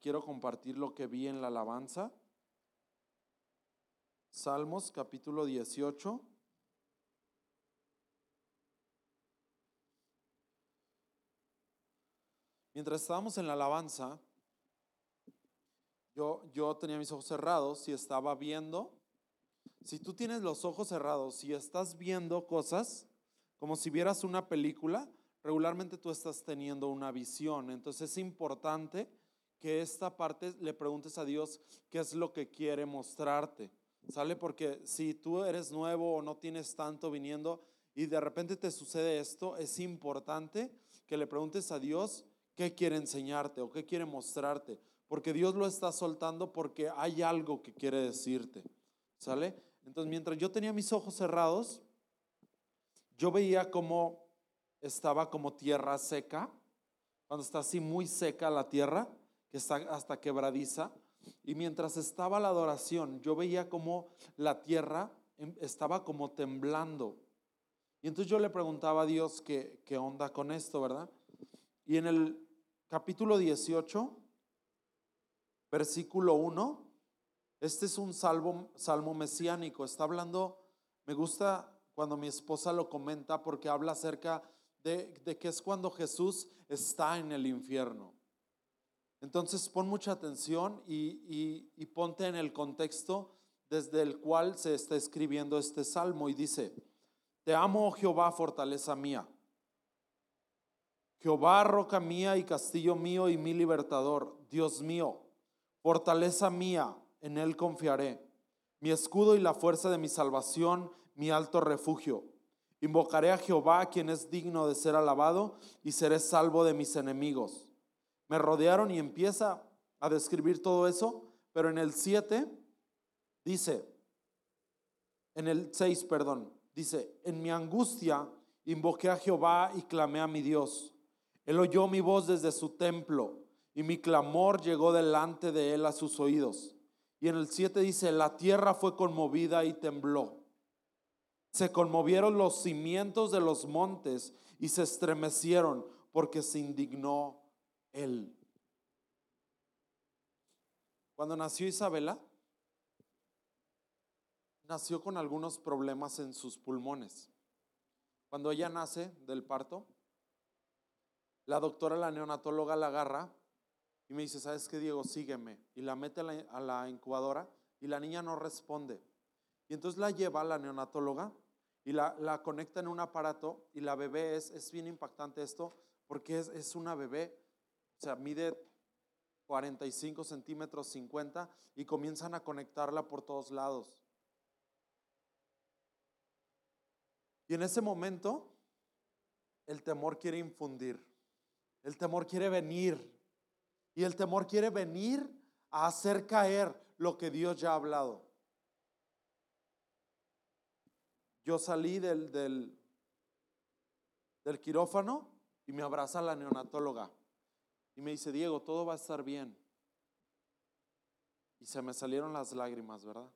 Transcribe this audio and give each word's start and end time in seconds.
quiero 0.00 0.24
compartir 0.24 0.78
lo 0.78 0.94
que 0.94 1.06
vi 1.06 1.28
en 1.28 1.40
la 1.40 1.48
alabanza. 1.48 2.12
Salmos 4.30 4.90
capítulo 4.90 5.44
18. 5.44 6.20
Mientras 12.72 13.02
estábamos 13.02 13.36
en 13.36 13.46
la 13.46 13.52
alabanza, 13.52 14.18
yo, 16.14 16.44
yo 16.52 16.76
tenía 16.76 16.96
mis 16.96 17.12
ojos 17.12 17.26
cerrados 17.26 17.86
y 17.88 17.92
estaba 17.92 18.34
viendo. 18.34 18.94
Si 19.84 19.98
tú 19.98 20.14
tienes 20.14 20.40
los 20.40 20.64
ojos 20.64 20.88
cerrados 20.88 21.44
y 21.44 21.52
estás 21.52 21.98
viendo 21.98 22.46
cosas 22.46 23.06
como 23.58 23.76
si 23.76 23.90
vieras 23.90 24.24
una 24.24 24.48
película, 24.48 25.06
regularmente 25.42 25.98
tú 25.98 26.10
estás 26.10 26.42
teniendo 26.42 26.88
una 26.88 27.12
visión. 27.12 27.70
Entonces 27.70 28.12
es 28.12 28.18
importante 28.18 29.19
que 29.60 29.80
esta 29.80 30.16
parte 30.16 30.54
le 30.60 30.74
preguntes 30.74 31.18
a 31.18 31.24
Dios 31.24 31.60
qué 31.90 31.98
es 31.98 32.14
lo 32.14 32.32
que 32.32 32.48
quiere 32.48 32.86
mostrarte. 32.86 33.70
¿Sale? 34.08 34.34
Porque 34.34 34.80
si 34.84 35.14
tú 35.14 35.44
eres 35.44 35.70
nuevo 35.70 36.16
o 36.16 36.22
no 36.22 36.36
tienes 36.36 36.74
tanto 36.74 37.10
viniendo 37.10 37.62
y 37.94 38.06
de 38.06 38.18
repente 38.18 38.56
te 38.56 38.70
sucede 38.70 39.20
esto, 39.20 39.56
es 39.56 39.78
importante 39.78 40.72
que 41.06 41.16
le 41.16 41.26
preguntes 41.26 41.70
a 41.70 41.78
Dios 41.78 42.24
qué 42.56 42.74
quiere 42.74 42.96
enseñarte 42.96 43.60
o 43.60 43.70
qué 43.70 43.84
quiere 43.84 44.06
mostrarte. 44.06 44.80
Porque 45.06 45.32
Dios 45.32 45.54
lo 45.54 45.66
está 45.66 45.92
soltando 45.92 46.52
porque 46.52 46.88
hay 46.96 47.22
algo 47.22 47.62
que 47.62 47.74
quiere 47.74 47.98
decirte. 47.98 48.64
¿Sale? 49.18 49.54
Entonces, 49.84 50.08
mientras 50.08 50.38
yo 50.38 50.50
tenía 50.50 50.72
mis 50.72 50.92
ojos 50.92 51.14
cerrados, 51.14 51.82
yo 53.18 53.30
veía 53.30 53.70
como 53.70 54.24
estaba 54.80 55.28
como 55.28 55.52
tierra 55.52 55.98
seca, 55.98 56.50
cuando 57.28 57.44
está 57.44 57.58
así 57.58 57.80
muy 57.80 58.06
seca 58.06 58.50
la 58.50 58.68
tierra, 58.68 59.08
que 59.50 59.58
está 59.58 59.76
hasta 59.90 60.20
quebradiza. 60.20 60.92
Y 61.44 61.54
mientras 61.54 61.96
estaba 61.96 62.40
la 62.40 62.48
adoración, 62.48 63.20
yo 63.20 63.36
veía 63.36 63.68
como 63.68 64.08
la 64.36 64.62
tierra 64.62 65.12
em, 65.38 65.54
estaba 65.60 66.04
como 66.04 66.30
temblando. 66.30 67.16
Y 68.02 68.08
entonces 68.08 68.30
yo 68.30 68.38
le 68.38 68.50
preguntaba 68.50 69.02
a 69.02 69.06
Dios 69.06 69.42
qué, 69.42 69.80
qué 69.84 69.98
onda 69.98 70.32
con 70.32 70.50
esto, 70.52 70.80
¿verdad? 70.80 71.10
Y 71.84 71.96
en 71.98 72.06
el 72.06 72.48
capítulo 72.88 73.36
18, 73.36 74.16
versículo 75.70 76.34
1, 76.34 76.90
este 77.60 77.86
es 77.86 77.98
un 77.98 78.14
salmo, 78.14 78.70
salmo 78.74 79.12
mesiánico. 79.12 79.84
Está 79.84 80.04
hablando, 80.04 80.58
me 81.06 81.12
gusta 81.12 81.76
cuando 81.94 82.16
mi 82.16 82.28
esposa 82.28 82.72
lo 82.72 82.88
comenta 82.88 83.42
porque 83.42 83.68
habla 83.68 83.92
acerca 83.92 84.42
de, 84.82 85.12
que 85.38 85.48
es 85.48 85.60
cuando 85.60 85.90
Jesús 85.90 86.48
está 86.68 87.18
en 87.18 87.32
el 87.32 87.46
infierno. 87.46 88.14
Entonces 89.20 89.68
pon 89.68 89.86
mucha 89.88 90.12
atención 90.12 90.82
y, 90.86 91.86
ponte 91.94 92.26
en 92.26 92.36
el 92.36 92.52
contexto 92.52 93.32
desde 93.68 94.02
el 94.02 94.18
cual 94.18 94.56
se 94.56 94.74
está 94.74 94.96
escribiendo 94.96 95.58
este 95.58 95.84
salmo 95.84 96.28
y 96.28 96.34
dice, 96.34 96.74
te 97.44 97.54
amo, 97.54 97.88
oh 97.88 97.92
Jehová, 97.92 98.32
fortaleza 98.32 98.96
mía. 98.96 99.28
Jehová, 101.18 101.64
roca 101.64 102.00
mía 102.00 102.36
y 102.36 102.44
castillo 102.44 102.96
mío 102.96 103.28
y 103.28 103.36
mi 103.36 103.52
libertador, 103.52 104.38
Dios 104.50 104.80
mío, 104.80 105.20
fortaleza 105.82 106.48
mía, 106.48 106.96
en 107.20 107.36
él 107.36 107.56
confiaré. 107.56 108.26
Mi 108.80 108.90
escudo 108.90 109.36
y 109.36 109.40
la 109.40 109.52
fuerza 109.52 109.90
de 109.90 109.98
mi 109.98 110.08
salvación, 110.08 110.90
mi 111.14 111.30
alto 111.30 111.60
refugio. 111.60 112.24
Invocaré 112.80 113.30
a 113.30 113.36
Jehová, 113.36 113.84
quien 113.90 114.08
es 114.08 114.30
digno 114.30 114.66
de 114.66 114.74
ser 114.74 114.96
alabado, 114.96 115.56
y 115.84 115.92
seré 115.92 116.18
salvo 116.18 116.64
de 116.64 116.72
mis 116.72 116.96
enemigos. 116.96 117.69
Me 118.30 118.38
rodearon 118.38 118.92
y 118.92 118.98
empieza 119.00 119.60
a 119.98 120.08
describir 120.08 120.62
todo 120.62 120.86
eso, 120.86 121.24
pero 121.52 121.68
en 121.68 121.78
el 121.78 121.92
7 121.92 122.48
dice, 123.44 123.84
en 125.34 125.48
el 125.48 125.70
6, 125.74 126.04
perdón, 126.04 126.52
dice, 126.72 127.12
en 127.24 127.42
mi 127.42 127.50
angustia 127.50 128.28
invoqué 128.66 129.10
a 129.10 129.16
Jehová 129.16 129.72
y 129.74 129.82
clamé 129.82 130.20
a 130.20 130.28
mi 130.28 130.42
Dios. 130.42 130.94
Él 131.44 131.58
oyó 131.58 131.88
mi 131.88 132.00
voz 132.00 132.28
desde 132.28 132.52
su 132.52 132.68
templo 132.68 133.40
y 133.74 133.82
mi 133.82 133.98
clamor 133.98 134.60
llegó 134.62 134.92
delante 134.92 135.50
de 135.50 135.74
él 135.74 135.84
a 135.84 135.90
sus 135.90 136.20
oídos. 136.20 136.76
Y 137.18 137.26
en 137.26 137.34
el 137.34 137.48
7 137.48 137.80
dice, 137.80 138.12
la 138.12 138.36
tierra 138.36 138.74
fue 138.74 138.94
conmovida 138.94 139.64
y 139.64 139.72
tembló. 139.72 140.36
Se 141.50 141.72
conmovieron 141.72 142.38
los 142.38 142.62
cimientos 142.62 143.32
de 143.32 143.40
los 143.40 143.66
montes 143.66 144.32
y 144.60 144.68
se 144.68 144.84
estremecieron 144.84 145.84
porque 146.12 146.42
se 146.42 146.60
indignó 146.60 147.40
él. 147.92 148.36
Cuando 151.14 151.36
nació 151.36 151.66
Isabela, 151.66 152.18
nació 154.68 155.02
con 155.02 155.16
algunos 155.16 155.58
problemas 155.58 156.18
en 156.18 156.32
sus 156.32 156.56
pulmones. 156.56 157.28
Cuando 158.28 158.52
ella 158.52 158.68
nace 158.68 159.12
del 159.26 159.44
parto, 159.44 159.86
la 161.46 161.58
doctora, 161.58 161.96
la 161.96 162.12
neonatóloga, 162.12 162.76
la 162.76 162.86
agarra 162.86 163.28
y 164.08 164.14
me 164.14 164.22
dice, 164.22 164.38
¿sabes 164.38 164.68
qué, 164.68 164.78
Diego? 164.78 165.02
Sígueme. 165.02 165.58
Y 165.74 165.82
la 165.82 165.96
mete 165.96 166.20
a 166.20 166.60
la, 166.60 166.88
incubadora 166.88 167.50
y 167.80 167.88
la 167.88 167.98
niña 167.98 168.22
no 168.22 168.36
responde. 168.36 169.02
Y 169.68 169.74
entonces 169.74 169.98
la 169.98 170.12
lleva 170.12 170.40
a 170.42 170.44
la 170.44 170.58
neonatóloga 170.58 171.32
y 171.84 171.92
la, 171.92 172.40
conecta 172.44 172.78
en 172.78 172.88
un 172.88 173.00
aparato 173.00 173.68
y 173.74 173.80
la 173.80 173.96
bebé 173.96 174.36
es, 174.36 174.52
es 174.52 174.70
bien 174.70 174.86
impactante 174.86 175.42
esto 175.42 175.76
porque 176.06 176.38
es, 176.38 176.48
es 176.48 176.76
una 176.76 176.94
bebé, 176.94 177.36
o 178.00 178.02
sea, 178.02 178.16
mide 178.16 178.58
45 179.46 180.24
centímetros, 180.24 180.86
50 180.86 181.50
y 181.76 181.84
comienzan 181.84 182.34
a 182.34 182.40
conectarla 182.40 183.06
por 183.06 183.20
todos 183.20 183.50
lados. 183.50 184.00
Y 187.46 187.52
en 187.54 187.62
ese 187.62 187.82
momento 187.82 188.56
el 189.66 189.82
temor 189.82 190.18
quiere 190.18 190.38
infundir, 190.38 191.04
el 191.82 191.98
temor 191.98 192.26
quiere 192.26 192.48
venir 192.48 193.14
y 193.94 194.04
el 194.04 194.16
temor 194.16 194.46
quiere 194.46 194.70
venir 194.70 195.30
a 195.70 195.86
hacer 195.86 196.26
caer 196.26 196.74
lo 196.96 197.18
que 197.18 197.30
Dios 197.30 197.60
ya 197.60 197.72
ha 197.72 197.74
hablado. 197.74 198.24
Yo 201.44 201.58
salí 201.58 201.98
del, 201.98 202.32
del, 202.32 202.78
del 204.42 204.60
quirófano 204.62 205.28
y 205.66 205.72
me 205.74 205.82
abraza 205.82 206.22
la 206.22 206.34
neonatóloga 206.34 207.10
y 208.00 208.02
me 208.02 208.12
dice, 208.12 208.32
Diego, 208.32 208.62
todo 208.62 208.86
va 208.86 208.94
a 208.94 208.96
estar 208.96 209.22
bien. 209.22 209.54
Y 211.58 211.66
se 211.66 211.82
me 211.82 211.92
salieron 211.92 212.32
las 212.32 212.52
lágrimas, 212.52 213.04
¿verdad? 213.04 213.30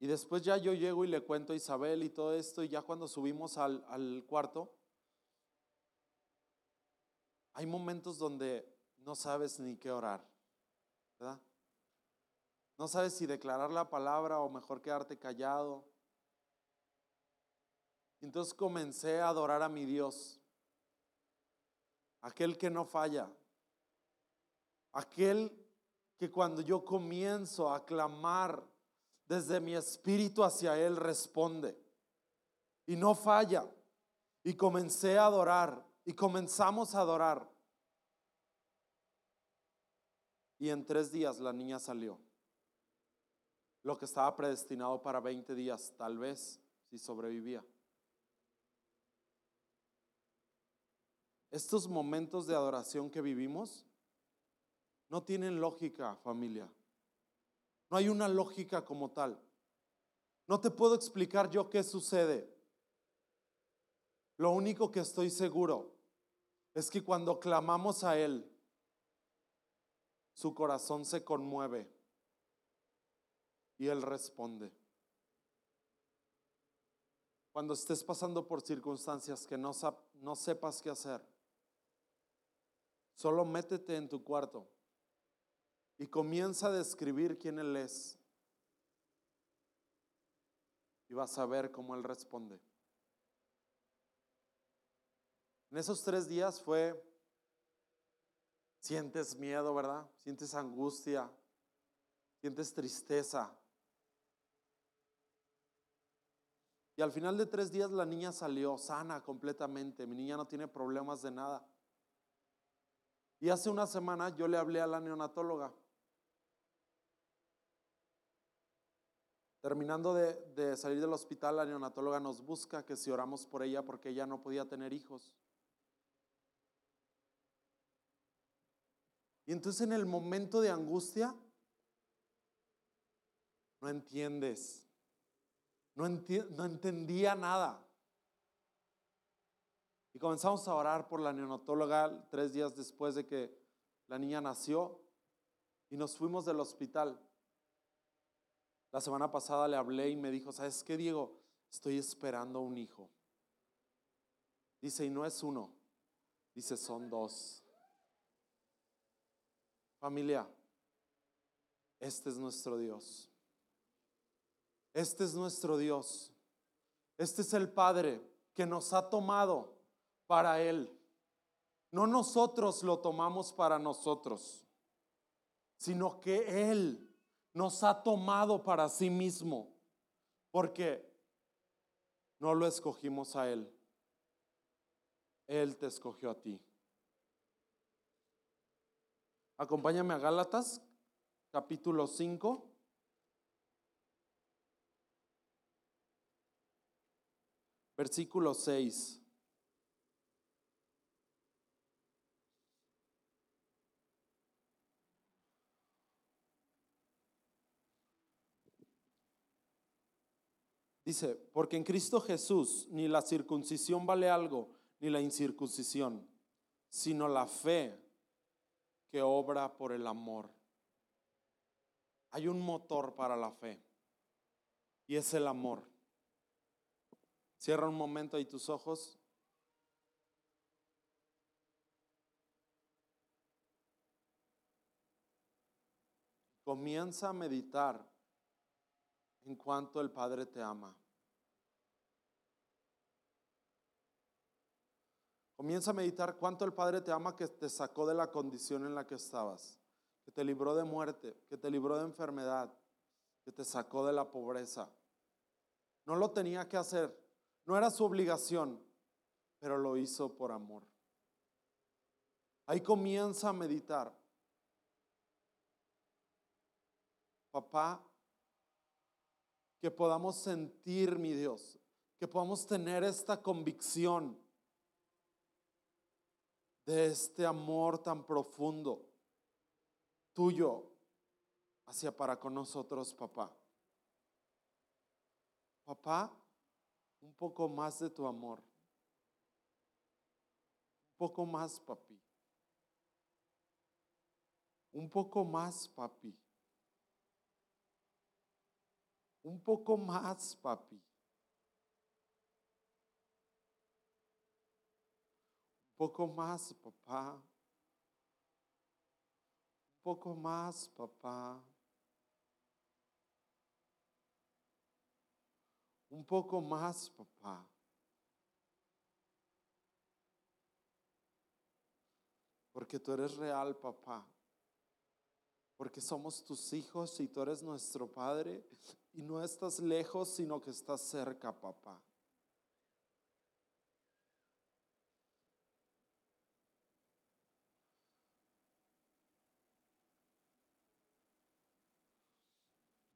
Y 0.00 0.08
después 0.08 0.42
ya 0.42 0.56
yo 0.56 0.74
llego 0.74 1.04
y 1.04 1.06
le 1.06 1.20
cuento 1.20 1.52
a 1.52 1.56
Isabel 1.56 2.02
y 2.02 2.10
todo 2.10 2.34
esto, 2.34 2.64
y 2.64 2.68
ya 2.68 2.82
cuando 2.82 3.06
subimos 3.06 3.56
al, 3.56 3.84
al 3.86 4.24
cuarto, 4.26 4.74
hay 7.52 7.66
momentos 7.66 8.18
donde 8.18 8.68
no 8.98 9.14
sabes 9.14 9.60
ni 9.60 9.76
qué 9.76 9.92
orar, 9.92 10.28
¿verdad? 11.20 11.40
No 12.76 12.88
sabes 12.88 13.14
si 13.14 13.26
declarar 13.26 13.70
la 13.70 13.88
palabra 13.88 14.40
o 14.40 14.50
mejor 14.50 14.82
quedarte 14.82 15.16
callado. 15.16 15.84
Entonces 18.20 18.52
comencé 18.52 19.20
a 19.20 19.28
adorar 19.28 19.62
a 19.62 19.68
mi 19.68 19.84
Dios, 19.84 20.39
aquel 22.22 22.56
que 22.58 22.70
no 22.70 22.84
falla, 22.84 23.30
aquel 24.92 25.50
que 26.16 26.30
cuando 26.30 26.60
yo 26.60 26.84
comienzo 26.84 27.72
a 27.72 27.84
clamar 27.84 28.62
desde 29.26 29.60
mi 29.60 29.74
espíritu 29.74 30.44
hacia 30.44 30.76
Él 30.78 30.96
responde 30.96 31.78
y 32.86 32.96
no 32.96 33.14
falla. 33.14 33.64
Y 34.42 34.54
comencé 34.54 35.18
a 35.18 35.26
adorar 35.26 35.86
y 36.04 36.14
comenzamos 36.14 36.94
a 36.94 37.00
adorar. 37.00 37.48
Y 40.58 40.70
en 40.70 40.84
tres 40.84 41.12
días 41.12 41.38
la 41.38 41.52
niña 41.52 41.78
salió 41.78 42.18
lo 43.82 43.96
que 43.96 44.04
estaba 44.04 44.34
predestinado 44.36 45.00
para 45.00 45.20
20 45.20 45.54
días, 45.54 45.94
tal 45.96 46.18
vez, 46.18 46.60
si 46.90 46.98
sobrevivía. 46.98 47.64
Estos 51.50 51.88
momentos 51.88 52.46
de 52.46 52.54
adoración 52.54 53.10
que 53.10 53.20
vivimos 53.20 53.84
no 55.08 55.22
tienen 55.22 55.60
lógica, 55.60 56.14
familia. 56.16 56.68
No 57.90 57.96
hay 57.96 58.08
una 58.08 58.28
lógica 58.28 58.84
como 58.84 59.10
tal. 59.10 59.40
No 60.46 60.60
te 60.60 60.70
puedo 60.70 60.94
explicar 60.94 61.50
yo 61.50 61.68
qué 61.68 61.82
sucede. 61.82 62.48
Lo 64.36 64.52
único 64.52 64.90
que 64.90 65.00
estoy 65.00 65.28
seguro 65.28 65.92
es 66.72 66.88
que 66.88 67.02
cuando 67.02 67.40
clamamos 67.40 68.04
a 68.04 68.16
Él, 68.16 68.48
su 70.32 70.54
corazón 70.54 71.04
se 71.04 71.24
conmueve 71.24 71.90
y 73.76 73.88
Él 73.88 74.02
responde. 74.02 74.72
Cuando 77.52 77.74
estés 77.74 78.04
pasando 78.04 78.46
por 78.46 78.62
circunstancias 78.62 79.46
que 79.46 79.58
no, 79.58 79.72
no 80.22 80.36
sepas 80.36 80.80
qué 80.80 80.90
hacer, 80.90 81.20
Solo 83.20 83.44
métete 83.44 83.96
en 83.96 84.08
tu 84.08 84.24
cuarto 84.24 84.66
y 85.98 86.06
comienza 86.06 86.68
a 86.68 86.72
describir 86.72 87.36
quién 87.36 87.58
Él 87.58 87.76
es. 87.76 88.18
Y 91.06 91.12
vas 91.12 91.36
a 91.36 91.44
ver 91.44 91.70
cómo 91.70 91.94
Él 91.94 92.02
responde. 92.02 92.58
En 95.70 95.76
esos 95.76 96.02
tres 96.02 96.28
días 96.30 96.62
fue, 96.62 96.98
sientes 98.80 99.36
miedo, 99.36 99.74
¿verdad? 99.74 100.08
Sientes 100.24 100.54
angustia, 100.54 101.30
sientes 102.40 102.72
tristeza. 102.72 103.54
Y 106.96 107.02
al 107.02 107.12
final 107.12 107.36
de 107.36 107.44
tres 107.44 107.70
días 107.70 107.90
la 107.90 108.06
niña 108.06 108.32
salió 108.32 108.78
sana 108.78 109.22
completamente. 109.22 110.06
Mi 110.06 110.16
niña 110.16 110.38
no 110.38 110.48
tiene 110.48 110.66
problemas 110.66 111.20
de 111.20 111.32
nada. 111.32 111.62
Y 113.40 113.48
hace 113.48 113.70
una 113.70 113.86
semana 113.86 114.28
yo 114.36 114.46
le 114.46 114.58
hablé 114.58 114.82
a 114.82 114.86
la 114.86 115.00
neonatóloga. 115.00 115.72
Terminando 119.62 120.14
de, 120.14 120.76
salir 120.76 121.00
del 121.00 121.12
hospital, 121.12 121.56
la 121.56 121.64
neonatóloga 121.64 122.20
nos 122.20 122.42
busca 122.42 122.84
que 122.84 122.96
si 122.96 123.10
oramos 123.10 123.46
por 123.46 123.62
ella 123.62 123.82
porque 123.82 124.10
ella 124.10 124.26
no 124.26 124.42
podía 124.42 124.68
tener 124.68 124.92
hijos. 124.92 125.34
Y 129.46 129.52
entonces 129.52 129.80
en 129.82 129.92
el 129.92 130.04
momento 130.04 130.60
de 130.60 130.70
angustia, 130.70 131.34
no 133.80 133.88
entiendes, 133.88 134.84
no, 135.94 136.08
no 136.08 136.64
entendía 136.64 137.34
nada. 137.34 137.82
Y 140.12 140.18
comenzamos 140.18 140.66
a 140.66 140.74
orar 140.74 141.08
por 141.08 141.20
la 141.20 141.32
neonatóloga 141.32 142.28
tres 142.30 142.52
días 142.52 142.74
después 142.74 143.14
de 143.14 143.26
que 143.26 143.56
la 144.08 144.18
niña 144.18 144.40
nació 144.40 145.00
y 145.88 145.96
nos 145.96 146.16
fuimos 146.16 146.44
del 146.44 146.60
hospital. 146.60 147.18
La 148.90 149.00
semana 149.00 149.30
pasada 149.30 149.68
le 149.68 149.76
hablé 149.76 150.10
y 150.10 150.16
me 150.16 150.30
dijo, 150.30 150.50
¿sabes 150.52 150.82
qué, 150.82 150.96
Diego? 150.96 151.40
Estoy 151.70 151.98
esperando 151.98 152.60
un 152.60 152.76
hijo. 152.76 153.08
Dice, 154.80 155.04
y 155.04 155.10
no 155.10 155.24
es 155.24 155.42
uno, 155.42 155.72
dice, 156.54 156.76
son 156.76 157.08
dos. 157.08 157.62
Familia, 159.98 160.48
este 162.00 162.30
es 162.30 162.38
nuestro 162.38 162.78
Dios. 162.78 163.30
Este 164.92 165.24
es 165.24 165.34
nuestro 165.34 165.76
Dios. 165.76 166.32
Este 167.18 167.42
es 167.42 167.52
el 167.52 167.70
Padre 167.70 168.20
que 168.54 168.66
nos 168.66 168.92
ha 168.92 169.08
tomado 169.08 169.79
para 170.30 170.62
Él. 170.62 170.88
No 171.90 172.06
nosotros 172.06 172.84
lo 172.84 173.00
tomamos 173.00 173.52
para 173.52 173.80
nosotros, 173.80 174.64
sino 175.76 176.20
que 176.20 176.70
Él 176.70 177.12
nos 177.52 177.82
ha 177.82 178.00
tomado 178.04 178.62
para 178.62 178.88
sí 178.88 179.10
mismo, 179.10 179.74
porque 180.52 181.04
no 182.38 182.54
lo 182.54 182.68
escogimos 182.68 183.34
a 183.34 183.50
Él. 183.50 183.68
Él 185.48 185.76
te 185.76 185.86
escogió 185.86 186.30
a 186.30 186.40
ti. 186.40 186.60
Acompáñame 189.56 190.14
a 190.14 190.18
Gálatas, 190.18 190.80
capítulo 191.50 192.06
5. 192.06 192.70
Versículo 197.96 198.54
6. 198.54 199.19
Dice, 211.10 211.34
porque 211.52 211.76
en 211.76 211.82
Cristo 211.82 212.20
Jesús 212.20 212.86
ni 212.88 213.08
la 213.08 213.20
circuncisión 213.20 214.06
vale 214.06 214.30
algo, 214.30 214.70
ni 215.00 215.10
la 215.10 215.20
incircuncisión, 215.20 216.24
sino 216.88 217.26
la 217.26 217.48
fe 217.48 218.00
que 219.08 219.20
obra 219.20 219.76
por 219.76 219.90
el 219.90 220.06
amor. 220.06 220.48
Hay 222.30 222.46
un 222.46 222.60
motor 222.60 223.16
para 223.16 223.36
la 223.36 223.50
fe 223.50 223.82
y 225.08 225.16
es 225.16 225.34
el 225.34 225.48
amor. 225.48 225.82
Cierra 227.58 227.88
un 227.88 227.96
momento 227.96 228.36
ahí 228.36 228.44
tus 228.44 228.68
ojos. 228.68 229.18
Comienza 236.62 237.30
a 237.30 237.32
meditar 237.32 238.08
en 239.42 239.56
cuanto 239.56 240.00
el 240.00 240.12
Padre 240.12 240.46
te 240.46 240.62
ama. 240.62 240.96
Comienza 245.60 245.90
a 245.90 245.92
meditar 245.92 246.38
cuánto 246.38 246.64
el 246.64 246.72
Padre 246.72 247.02
te 247.02 247.12
ama 247.12 247.36
que 247.36 247.46
te 247.46 247.68
sacó 247.68 248.06
de 248.06 248.14
la 248.14 248.30
condición 248.30 248.86
en 248.86 248.94
la 248.94 249.06
que 249.06 249.16
estabas, 249.16 249.78
que 250.24 250.32
te 250.32 250.42
libró 250.42 250.74
de 250.74 250.84
muerte, 250.84 251.36
que 251.50 251.58
te 251.58 251.70
libró 251.70 251.98
de 251.98 252.04
enfermedad, 252.04 252.72
que 253.44 253.52
te 253.52 253.62
sacó 253.62 254.06
de 254.06 254.14
la 254.14 254.30
pobreza. 254.30 254.88
No 256.06 256.16
lo 256.16 256.30
tenía 256.30 256.66
que 256.66 256.78
hacer, 256.78 257.14
no 257.66 257.76
era 257.76 257.90
su 257.90 258.06
obligación, 258.06 258.82
pero 259.58 259.76
lo 259.76 259.98
hizo 259.98 260.34
por 260.34 260.50
amor. 260.50 260.82
Ahí 262.64 262.80
comienza 262.80 263.50
a 263.50 263.52
meditar. 263.52 264.10
Papá, 267.50 268.02
que 269.78 269.90
podamos 269.90 270.36
sentir, 270.36 271.18
mi 271.18 271.34
Dios, 271.34 271.78
que 272.18 272.26
podamos 272.26 272.66
tener 272.66 273.04
esta 273.04 273.42
convicción 273.42 274.38
de 276.84 277.06
este 277.06 277.46
amor 277.46 277.98
tan 277.98 278.24
profundo 278.24 279.06
tuyo 280.32 280.90
hacia 281.86 282.16
para 282.16 282.38
con 282.38 282.54
nosotros, 282.54 283.12
papá. 283.14 283.52
Papá, 285.84 286.32
un 287.20 287.32
poco 287.34 287.68
más 287.68 287.98
de 287.98 288.10
tu 288.10 288.26
amor. 288.26 288.58
Un 291.10 291.16
poco 291.16 291.44
más, 291.44 291.80
papi. 291.80 292.18
Un 294.92 295.10
poco 295.10 295.44
más, 295.44 295.88
papi. 295.88 296.34
Un 299.42 299.60
poco 299.60 299.96
más, 299.96 300.56
papi. 300.56 301.02
Poco 306.00 306.26
más, 306.26 306.72
papá. 306.72 307.38
Poco 310.02 310.34
más, 310.34 310.88
papá. 310.88 311.62
Un 316.08 316.24
poco 316.24 316.62
más, 316.62 317.10
papá. 317.10 317.66
Porque 322.72 322.98
tú 322.98 323.12
eres 323.12 323.36
real, 323.36 323.76
papá. 323.76 324.26
Porque 325.76 326.00
somos 326.00 326.42
tus 326.42 326.72
hijos 326.72 327.20
y 327.20 327.28
tú 327.28 327.42
eres 327.42 327.62
nuestro 327.62 328.10
Padre. 328.10 328.64
Y 329.12 329.20
no 329.20 329.44
estás 329.44 329.80
lejos, 329.80 330.30
sino 330.30 330.62
que 330.62 330.70
estás 330.70 331.02
cerca, 331.02 331.52
papá. 331.52 332.02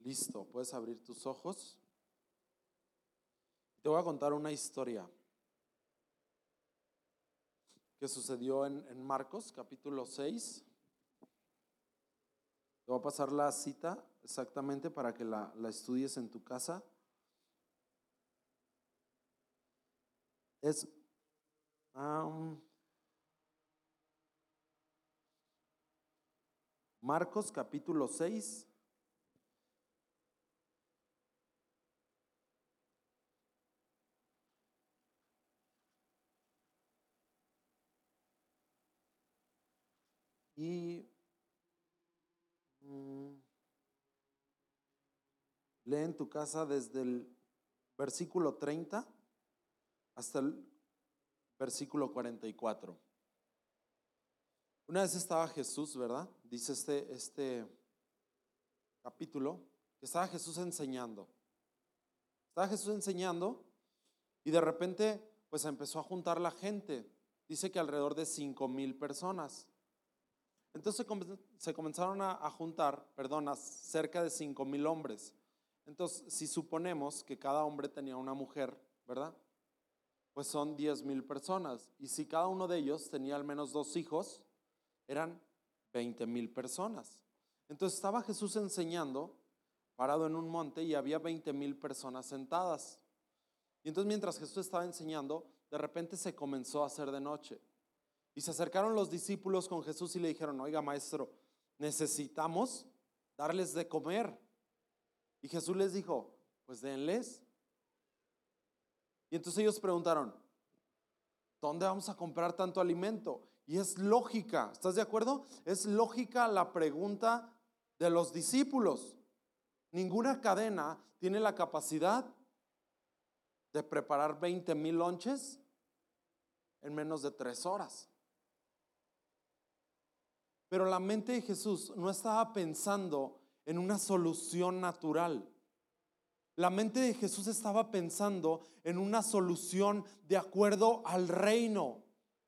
Listo, 0.04 0.44
puedes 0.44 0.74
abrir 0.74 1.02
tus 1.02 1.24
ojos. 1.24 1.78
Te 3.80 3.88
voy 3.88 3.98
a 3.98 4.04
contar 4.04 4.34
una 4.34 4.52
historia 4.52 5.08
que 7.98 8.06
sucedió 8.06 8.66
en, 8.66 9.02
Marcos 9.02 9.50
capítulo 9.50 10.04
6. 10.04 10.62
Te 12.84 12.92
voy 12.92 12.98
a 12.98 13.02
pasar 13.02 13.32
la 13.32 13.50
cita 13.50 14.04
exactamente 14.22 14.90
para 14.90 15.14
que 15.14 15.24
la, 15.24 15.50
estudies 15.66 16.18
en 16.18 16.28
tu 16.28 16.44
casa. 16.44 16.84
Es 20.60 20.86
Marcos 27.00 27.50
capítulo 27.50 28.06
6, 28.06 28.66
y 40.56 41.08
mm, 42.80 43.34
lee 45.84 45.96
en 45.96 46.16
tu 46.16 46.28
casa 46.28 46.64
desde 46.66 47.02
el 47.02 47.36
versículo 47.96 48.54
30 48.56 49.06
hasta 50.14 50.38
el 50.38 50.66
versículo 51.58 52.12
44. 52.12 52.96
Una 54.86 55.02
vez 55.02 55.14
estaba 55.14 55.48
Jesús, 55.48 55.96
¿verdad? 55.96 56.28
Dice 56.44 56.72
este, 56.72 57.12
este 57.12 57.66
capítulo, 59.02 59.60
que 59.98 60.06
estaba 60.06 60.28
Jesús 60.28 60.58
enseñando. 60.58 61.28
Estaba 62.48 62.68
Jesús 62.68 62.94
enseñando 62.94 63.64
y 64.44 64.50
de 64.50 64.60
repente 64.60 65.30
pues 65.48 65.64
empezó 65.64 66.00
a 66.00 66.04
juntar 66.04 66.40
la 66.40 66.50
gente. 66.50 67.10
Dice 67.48 67.70
que 67.70 67.78
alrededor 67.78 68.14
de 68.14 68.26
cinco 68.26 68.68
mil 68.68 68.96
personas. 68.96 69.66
Entonces 70.74 71.06
se 71.56 71.72
comenzaron 71.72 72.20
a, 72.20 72.50
juntar, 72.50 73.06
perdón, 73.14 73.48
cerca 73.56 74.22
de 74.22 74.30
cinco 74.30 74.64
mil 74.64 74.86
hombres. 74.86 75.32
Entonces, 75.86 76.32
si 76.32 76.46
suponemos 76.46 77.22
que 77.22 77.38
cada 77.38 77.64
hombre 77.64 77.88
tenía 77.88 78.16
una 78.16 78.34
mujer, 78.34 78.76
¿verdad? 79.06 79.34
Pues 80.32 80.48
son 80.48 80.74
diez 80.76 81.04
mil 81.04 81.22
personas. 81.22 81.92
Y 81.98 82.08
si 82.08 82.26
cada 82.26 82.48
uno 82.48 82.66
de 82.66 82.78
ellos 82.78 83.08
tenía 83.08 83.36
al 83.36 83.44
menos 83.44 83.72
dos 83.72 83.96
hijos, 83.96 84.42
eran 85.06 85.40
20 85.92 86.26
mil 86.26 86.50
personas. 86.50 87.20
Entonces 87.68 87.96
estaba 87.96 88.22
Jesús 88.22 88.56
enseñando, 88.56 89.36
parado 89.94 90.26
en 90.26 90.34
un 90.34 90.48
monte, 90.48 90.82
y 90.82 90.94
había 90.94 91.18
20 91.18 91.52
mil 91.52 91.78
personas 91.78 92.26
sentadas. 92.26 92.98
Y 93.84 93.88
entonces 93.88 94.08
mientras 94.08 94.38
Jesús 94.38 94.66
estaba 94.66 94.84
enseñando, 94.84 95.46
de 95.70 95.78
repente 95.78 96.16
se 96.16 96.34
comenzó 96.34 96.82
a 96.82 96.86
hacer 96.86 97.12
de 97.12 97.20
noche. 97.20 97.60
Y 98.34 98.40
se 98.40 98.50
acercaron 98.50 98.94
los 98.94 99.10
discípulos 99.10 99.68
con 99.68 99.82
Jesús 99.82 100.16
y 100.16 100.20
le 100.20 100.28
dijeron, 100.28 100.60
oiga 100.60 100.82
maestro, 100.82 101.30
necesitamos 101.78 102.86
darles 103.36 103.72
de 103.74 103.86
comer. 103.86 104.36
Y 105.40 105.48
Jesús 105.48 105.76
les 105.76 105.92
dijo, 105.92 106.34
pues 106.66 106.80
denles. 106.80 107.42
Y 109.30 109.36
entonces 109.36 109.60
ellos 109.60 109.78
preguntaron, 109.78 110.34
¿dónde 111.60 111.86
vamos 111.86 112.08
a 112.08 112.16
comprar 112.16 112.52
tanto 112.54 112.80
alimento? 112.80 113.42
Y 113.66 113.78
es 113.78 113.98
lógica, 113.98 114.70
¿estás 114.72 114.94
de 114.96 115.02
acuerdo? 115.02 115.44
Es 115.64 115.86
lógica 115.86 116.48
la 116.48 116.72
pregunta 116.72 117.52
de 117.98 118.10
los 118.10 118.32
discípulos. 118.32 119.16
Ninguna 119.92 120.40
cadena 120.40 120.98
tiene 121.18 121.40
la 121.40 121.54
capacidad 121.54 122.26
de 123.72 123.82
preparar 123.82 124.38
20 124.38 124.74
mil 124.74 124.96
lonches 124.96 125.60
en 126.82 126.94
menos 126.94 127.22
de 127.22 127.30
tres 127.30 127.64
horas. 127.64 128.08
Pero 130.74 130.86
la 130.86 130.98
mente 130.98 131.30
de 131.30 131.40
Jesús 131.40 131.92
no 131.94 132.10
estaba 132.10 132.52
pensando 132.52 133.38
en 133.64 133.78
una 133.78 133.96
solución 133.96 134.80
natural. 134.80 135.48
La 136.56 136.68
mente 136.68 136.98
de 136.98 137.14
Jesús 137.14 137.46
estaba 137.46 137.92
pensando 137.92 138.60
en 138.82 138.98
una 138.98 139.22
solución 139.22 140.04
de 140.26 140.36
acuerdo 140.36 141.06
al 141.06 141.28
reino 141.28 142.02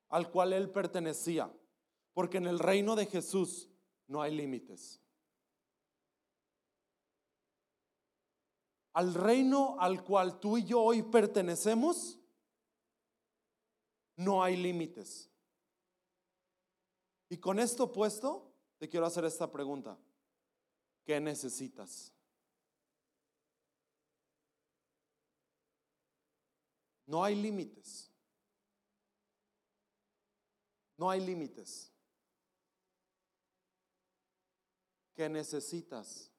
al 0.09 0.28
cual 0.33 0.54
él 0.54 0.71
pertenecía, 0.71 1.49
porque 2.14 2.38
en 2.38 2.49
el 2.49 2.59
reino 2.59 2.97
de 2.97 3.06
Jesús 3.06 3.68
no 4.09 4.21
hay 4.21 4.35
límites. 4.35 5.00
Al 8.95 9.14
reino 9.14 9.76
al 9.78 10.02
cual 10.02 10.40
tú 10.40 10.59
y 10.59 10.64
yo 10.64 10.83
hoy 10.83 11.04
pertenecemos, 11.04 12.18
no 14.16 14.42
hay 14.42 14.56
límites. 14.56 15.30
Y 17.28 17.38
con 17.38 17.59
esto 17.59 17.90
puesto, 17.90 18.52
te 18.78 18.88
quiero 18.88 19.06
hacer 19.06 19.25
esta 19.25 19.50
pregunta. 19.50 19.99
¿Qué 21.04 21.21
necesitas? 21.21 22.12
No 27.06 27.23
hay 27.23 27.37
límites. 27.37 28.11
No 30.97 31.11
hay 31.11 31.21
límites. 31.21 31.92
¿Qué 35.14 35.28
necesitas? 35.28 36.30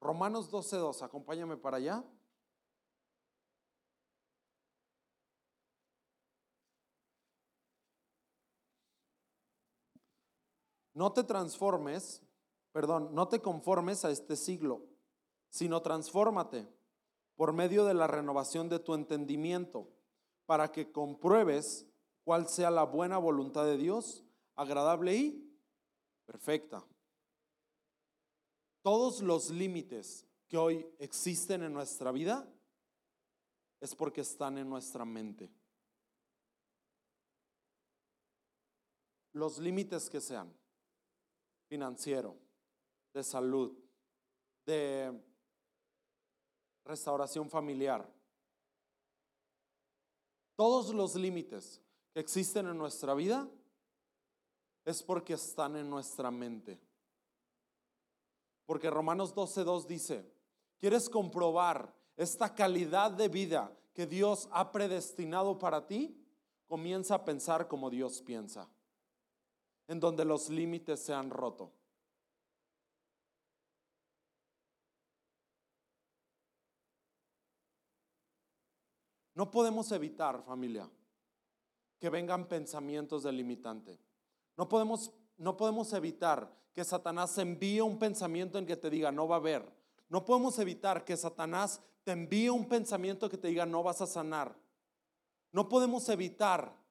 Romanos 0.00 0.50
12.2, 0.50 1.02
acompáñame 1.02 1.56
para 1.56 1.78
allá. 1.78 2.04
No 10.94 11.12
te 11.12 11.24
transformes, 11.24 12.22
perdón, 12.72 13.10
no 13.12 13.28
te 13.28 13.40
conformes 13.40 14.04
a 14.04 14.10
este 14.10 14.36
siglo, 14.36 14.86
sino 15.50 15.82
transfórmate 15.82 16.68
por 17.36 17.52
medio 17.52 17.84
de 17.84 17.94
la 17.94 18.06
renovación 18.06 18.68
de 18.68 18.78
tu 18.78 18.94
entendimiento, 18.94 19.88
para 20.46 20.70
que 20.70 20.92
compruebes 20.92 21.86
cuál 22.22 22.48
sea 22.48 22.70
la 22.70 22.84
buena 22.84 23.18
voluntad 23.18 23.64
de 23.64 23.76
Dios, 23.76 24.24
agradable 24.54 25.16
y 25.16 25.58
perfecta. 26.26 26.84
Todos 28.82 29.20
los 29.20 29.50
límites 29.50 30.26
que 30.46 30.58
hoy 30.58 30.86
existen 30.98 31.62
en 31.62 31.72
nuestra 31.72 32.12
vida 32.12 32.48
es 33.80 33.94
porque 33.94 34.20
están 34.20 34.58
en 34.58 34.68
nuestra 34.68 35.04
mente. 35.04 35.50
Los 39.32 39.58
límites 39.58 40.08
que 40.08 40.20
sean, 40.20 40.54
financiero, 41.68 42.36
de 43.12 43.22
salud, 43.22 43.76
de 44.66 45.12
restauración 46.84 47.48
familiar. 47.48 48.08
Todos 50.56 50.94
los 50.94 51.14
límites 51.14 51.80
que 52.12 52.20
existen 52.20 52.68
en 52.68 52.78
nuestra 52.78 53.14
vida 53.14 53.48
es 54.84 55.02
porque 55.02 55.34
están 55.34 55.76
en 55.76 55.88
nuestra 55.90 56.30
mente. 56.30 56.78
Porque 58.66 58.90
Romanos 58.90 59.34
12.2 59.34 59.86
dice, 59.86 60.30
¿quieres 60.78 61.08
comprobar 61.08 61.92
esta 62.16 62.54
calidad 62.54 63.10
de 63.10 63.28
vida 63.28 63.76
que 63.92 64.06
Dios 64.06 64.48
ha 64.52 64.70
predestinado 64.70 65.58
para 65.58 65.86
ti? 65.86 66.20
Comienza 66.66 67.16
a 67.16 67.24
pensar 67.24 67.68
como 67.68 67.90
Dios 67.90 68.22
piensa, 68.22 68.68
en 69.88 70.00
donde 70.00 70.24
los 70.24 70.48
límites 70.48 71.00
se 71.00 71.12
han 71.12 71.30
roto. 71.30 71.72
No 79.34 79.50
podemos 79.50 79.90
evitar, 79.90 80.42
familia, 80.44 80.88
que 81.98 82.08
vengan 82.08 82.46
pensamientos 82.46 83.24
delimitantes. 83.24 83.98
No 84.56 84.68
podemos, 84.68 85.12
no 85.36 85.56
podemos 85.56 85.92
evitar 85.92 86.54
que 86.72 86.84
Satanás 86.84 87.36
envíe 87.38 87.80
un 87.80 87.98
pensamiento 87.98 88.58
en 88.58 88.66
que 88.66 88.76
te 88.76 88.90
diga 88.90 89.10
no 89.10 89.26
va 89.26 89.36
a 89.36 89.38
haber. 89.38 89.64
No 90.08 90.24
podemos 90.24 90.58
evitar 90.58 91.04
que 91.04 91.16
Satanás 91.16 91.80
te 92.04 92.12
envíe 92.12 92.48
un 92.48 92.68
pensamiento 92.68 93.28
que 93.28 93.38
te 93.38 93.48
diga 93.48 93.66
no 93.66 93.82
vas 93.82 94.00
a 94.00 94.06
sanar. 94.06 94.54
No 95.50 95.68
podemos 95.68 96.08
evitar 96.08 96.83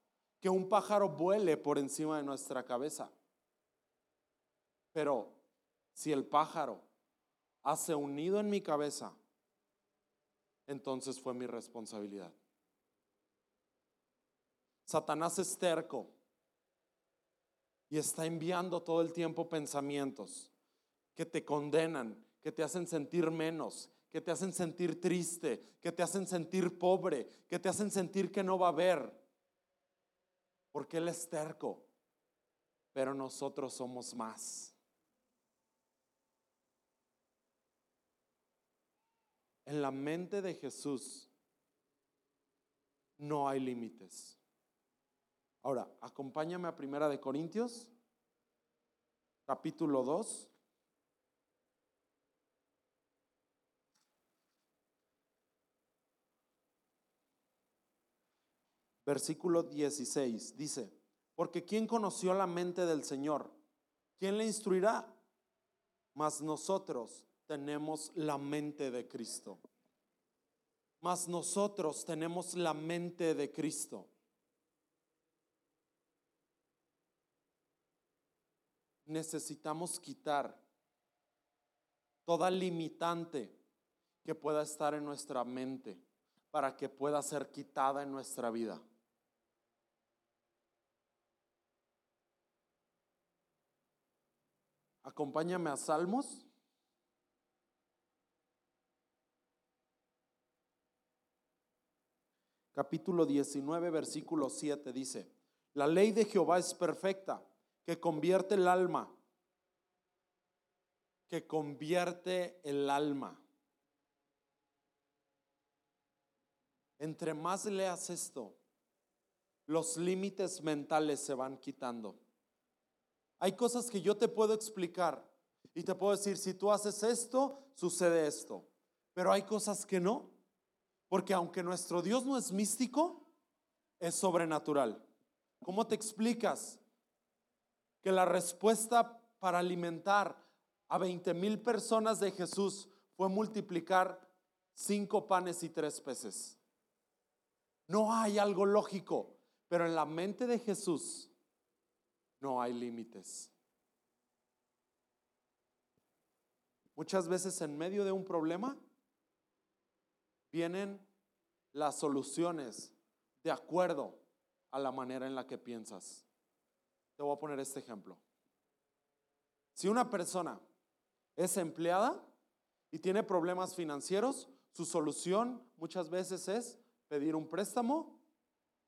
que 0.43 0.49
un 0.49 0.67
pájaro 0.67 1.07
vuele 1.07 1.55
por 1.55 1.77
encima 1.77 2.17
de 2.17 2.23
nuestra 2.23 2.65
cabeza. 2.65 3.09
Pero 4.91 5.31
si 5.93 6.11
el 6.11 6.25
pájaro 6.25 6.81
hace 7.63 7.95
un 7.95 8.13
nido 8.13 8.41
en 8.41 8.49
mi 8.49 8.59
cabeza, 8.59 9.13
entonces 10.67 11.17
fue 11.17 11.33
mi 11.33 11.47
responsabilidad. 11.47 12.29
Satanás 14.83 15.39
es 15.39 15.57
terco 15.57 16.09
y 17.89 17.97
está 17.97 18.25
enviando 18.25 18.83
todo 18.83 18.99
el 19.01 19.13
tiempo 19.13 19.47
pensamientos 19.47 20.51
que 21.15 21.25
te 21.25 21.45
condenan, 21.45 22.21
que 22.41 22.51
te 22.51 22.63
hacen 22.63 22.85
sentir 22.85 23.31
menos, 23.31 23.89
que 24.11 24.19
te 24.19 24.31
hacen 24.31 24.51
sentir 24.51 24.99
triste, 24.99 25.77
que 25.79 25.93
te 25.93 26.03
hacen 26.03 26.27
sentir 26.27 26.77
pobre, 26.77 27.29
que 27.47 27.59
te 27.59 27.69
hacen 27.69 27.89
sentir 27.89 28.29
que 28.29 28.43
no 28.43 28.59
va 28.59 28.67
a 28.67 28.71
haber. 28.71 29.22
Porque 30.73 30.97
Él 30.97 31.07
es 31.07 31.29
terco, 31.29 31.85
pero 32.91 33.13
nosotros 33.13 33.73
somos 33.73 34.13
más. 34.13 34.75
En 39.65 39.81
la 39.81 39.91
mente 39.91 40.41
de 40.41 40.55
Jesús 40.55 41.29
no 43.17 43.47
hay 43.47 43.59
límites. 43.59 44.37
Ahora, 45.61 45.87
acompáñame 46.01 46.67
a 46.67 46.75
Primera 46.75 47.07
de 47.07 47.21
Corintios, 47.21 47.87
capítulo 49.45 50.03
2. 50.03 50.52
Versículo 59.05 59.63
16, 59.63 60.55
dice, 60.57 60.91
porque 61.35 61.65
¿quién 61.65 61.87
conoció 61.87 62.33
la 62.33 62.47
mente 62.47 62.85
del 62.85 63.03
Señor? 63.03 63.51
¿Quién 64.17 64.37
le 64.37 64.45
instruirá? 64.45 65.05
Mas 66.13 66.41
nosotros 66.41 67.25
tenemos 67.45 68.11
la 68.15 68.37
mente 68.37 68.91
de 68.91 69.07
Cristo. 69.07 69.59
Mas 71.01 71.27
nosotros 71.27 72.05
tenemos 72.05 72.53
la 72.53 72.73
mente 72.73 73.35
de 73.35 73.51
Cristo. 73.51 74.07
Necesitamos 79.05 79.99
quitar 79.99 80.57
toda 82.23 82.49
limitante 82.49 83.53
que 84.23 84.33
pueda 84.33 84.63
estar 84.63 84.93
en 84.93 85.03
nuestra 85.03 85.43
mente 85.43 86.01
para 86.51 86.77
que 86.77 86.87
pueda 86.87 87.21
ser 87.21 87.51
quitada 87.51 88.03
en 88.03 88.11
nuestra 88.11 88.49
vida. 88.49 88.81
Acompáñame 95.13 95.69
a 95.69 95.77
Salmos. 95.77 96.43
Capítulo 102.73 103.23
19, 103.23 103.91
versículo 103.91 104.49
7 104.49 104.91
dice, 104.91 105.31
la 105.75 105.85
ley 105.85 106.11
de 106.13 106.25
Jehová 106.25 106.57
es 106.57 106.73
perfecta, 106.73 107.45
que 107.85 107.99
convierte 107.99 108.55
el 108.55 108.67
alma, 108.67 109.15
que 111.27 111.45
convierte 111.45 112.59
el 112.63 112.89
alma. 112.89 113.39
Entre 116.97 117.35
más 117.35 117.65
leas 117.65 118.09
esto, 118.09 118.57
los 119.67 119.95
límites 119.97 120.63
mentales 120.63 121.19
se 121.19 121.35
van 121.35 121.59
quitando. 121.59 122.22
Hay 123.43 123.57
cosas 123.57 123.89
que 123.89 124.01
yo 124.01 124.15
te 124.15 124.29
puedo 124.29 124.53
explicar 124.53 125.21
y 125.75 125.83
te 125.83 125.93
puedo 125.93 126.15
decir, 126.15 126.37
si 126.37 126.53
tú 126.53 126.71
haces 126.71 127.03
esto, 127.03 127.67
sucede 127.73 128.25
esto. 128.25 128.65
Pero 129.13 129.33
hay 129.33 129.41
cosas 129.41 129.85
que 129.85 129.99
no, 129.99 130.29
porque 131.09 131.33
aunque 131.33 131.61
nuestro 131.61 132.01
Dios 132.01 132.23
no 132.23 132.37
es 132.37 132.53
místico, 132.53 133.27
es 133.99 134.15
sobrenatural. 134.15 135.05
¿Cómo 135.61 135.85
te 135.85 135.93
explicas 135.93 136.79
que 138.01 138.13
la 138.13 138.23
respuesta 138.23 139.21
para 139.39 139.59
alimentar 139.59 140.41
a 140.87 140.97
20 140.97 141.33
mil 141.33 141.59
personas 141.59 142.21
de 142.21 142.31
Jesús 142.31 142.87
fue 143.17 143.27
multiplicar 143.27 144.25
cinco 144.73 145.27
panes 145.27 145.63
y 145.63 145.69
tres 145.69 145.99
peces? 145.99 146.57
No 147.87 148.13
hay 148.13 148.39
algo 148.39 148.65
lógico, 148.65 149.35
pero 149.67 149.85
en 149.85 149.95
la 149.95 150.05
mente 150.05 150.47
de 150.47 150.59
Jesús 150.59 151.29
no 152.43 152.61
hay 152.61 152.73
límites. 152.73 153.49
Muchas 156.93 157.27
veces 157.29 157.59
en 157.61 157.77
medio 157.77 158.03
de 158.03 158.11
un 158.11 158.25
problema 158.25 158.77
vienen 160.51 160.99
las 161.71 161.97
soluciones 161.97 162.91
de 163.43 163.49
acuerdo 163.49 164.19
a 164.71 164.79
la 164.79 164.91
manera 164.91 165.25
en 165.25 165.35
la 165.35 165.47
que 165.47 165.57
piensas. 165.57 166.25
Te 167.15 167.23
voy 167.23 167.33
a 167.33 167.39
poner 167.39 167.59
este 167.61 167.79
ejemplo. 167.79 168.17
Si 169.73 169.87
una 169.87 170.09
persona 170.09 170.59
es 171.37 171.55
empleada 171.55 172.21
y 172.91 172.99
tiene 172.99 173.23
problemas 173.23 173.73
financieros, 173.73 174.49
su 174.73 174.83
solución 174.83 175.65
muchas 175.77 176.09
veces 176.09 176.49
es 176.49 176.77
pedir 177.07 177.35
un 177.37 177.49
préstamo 177.49 178.19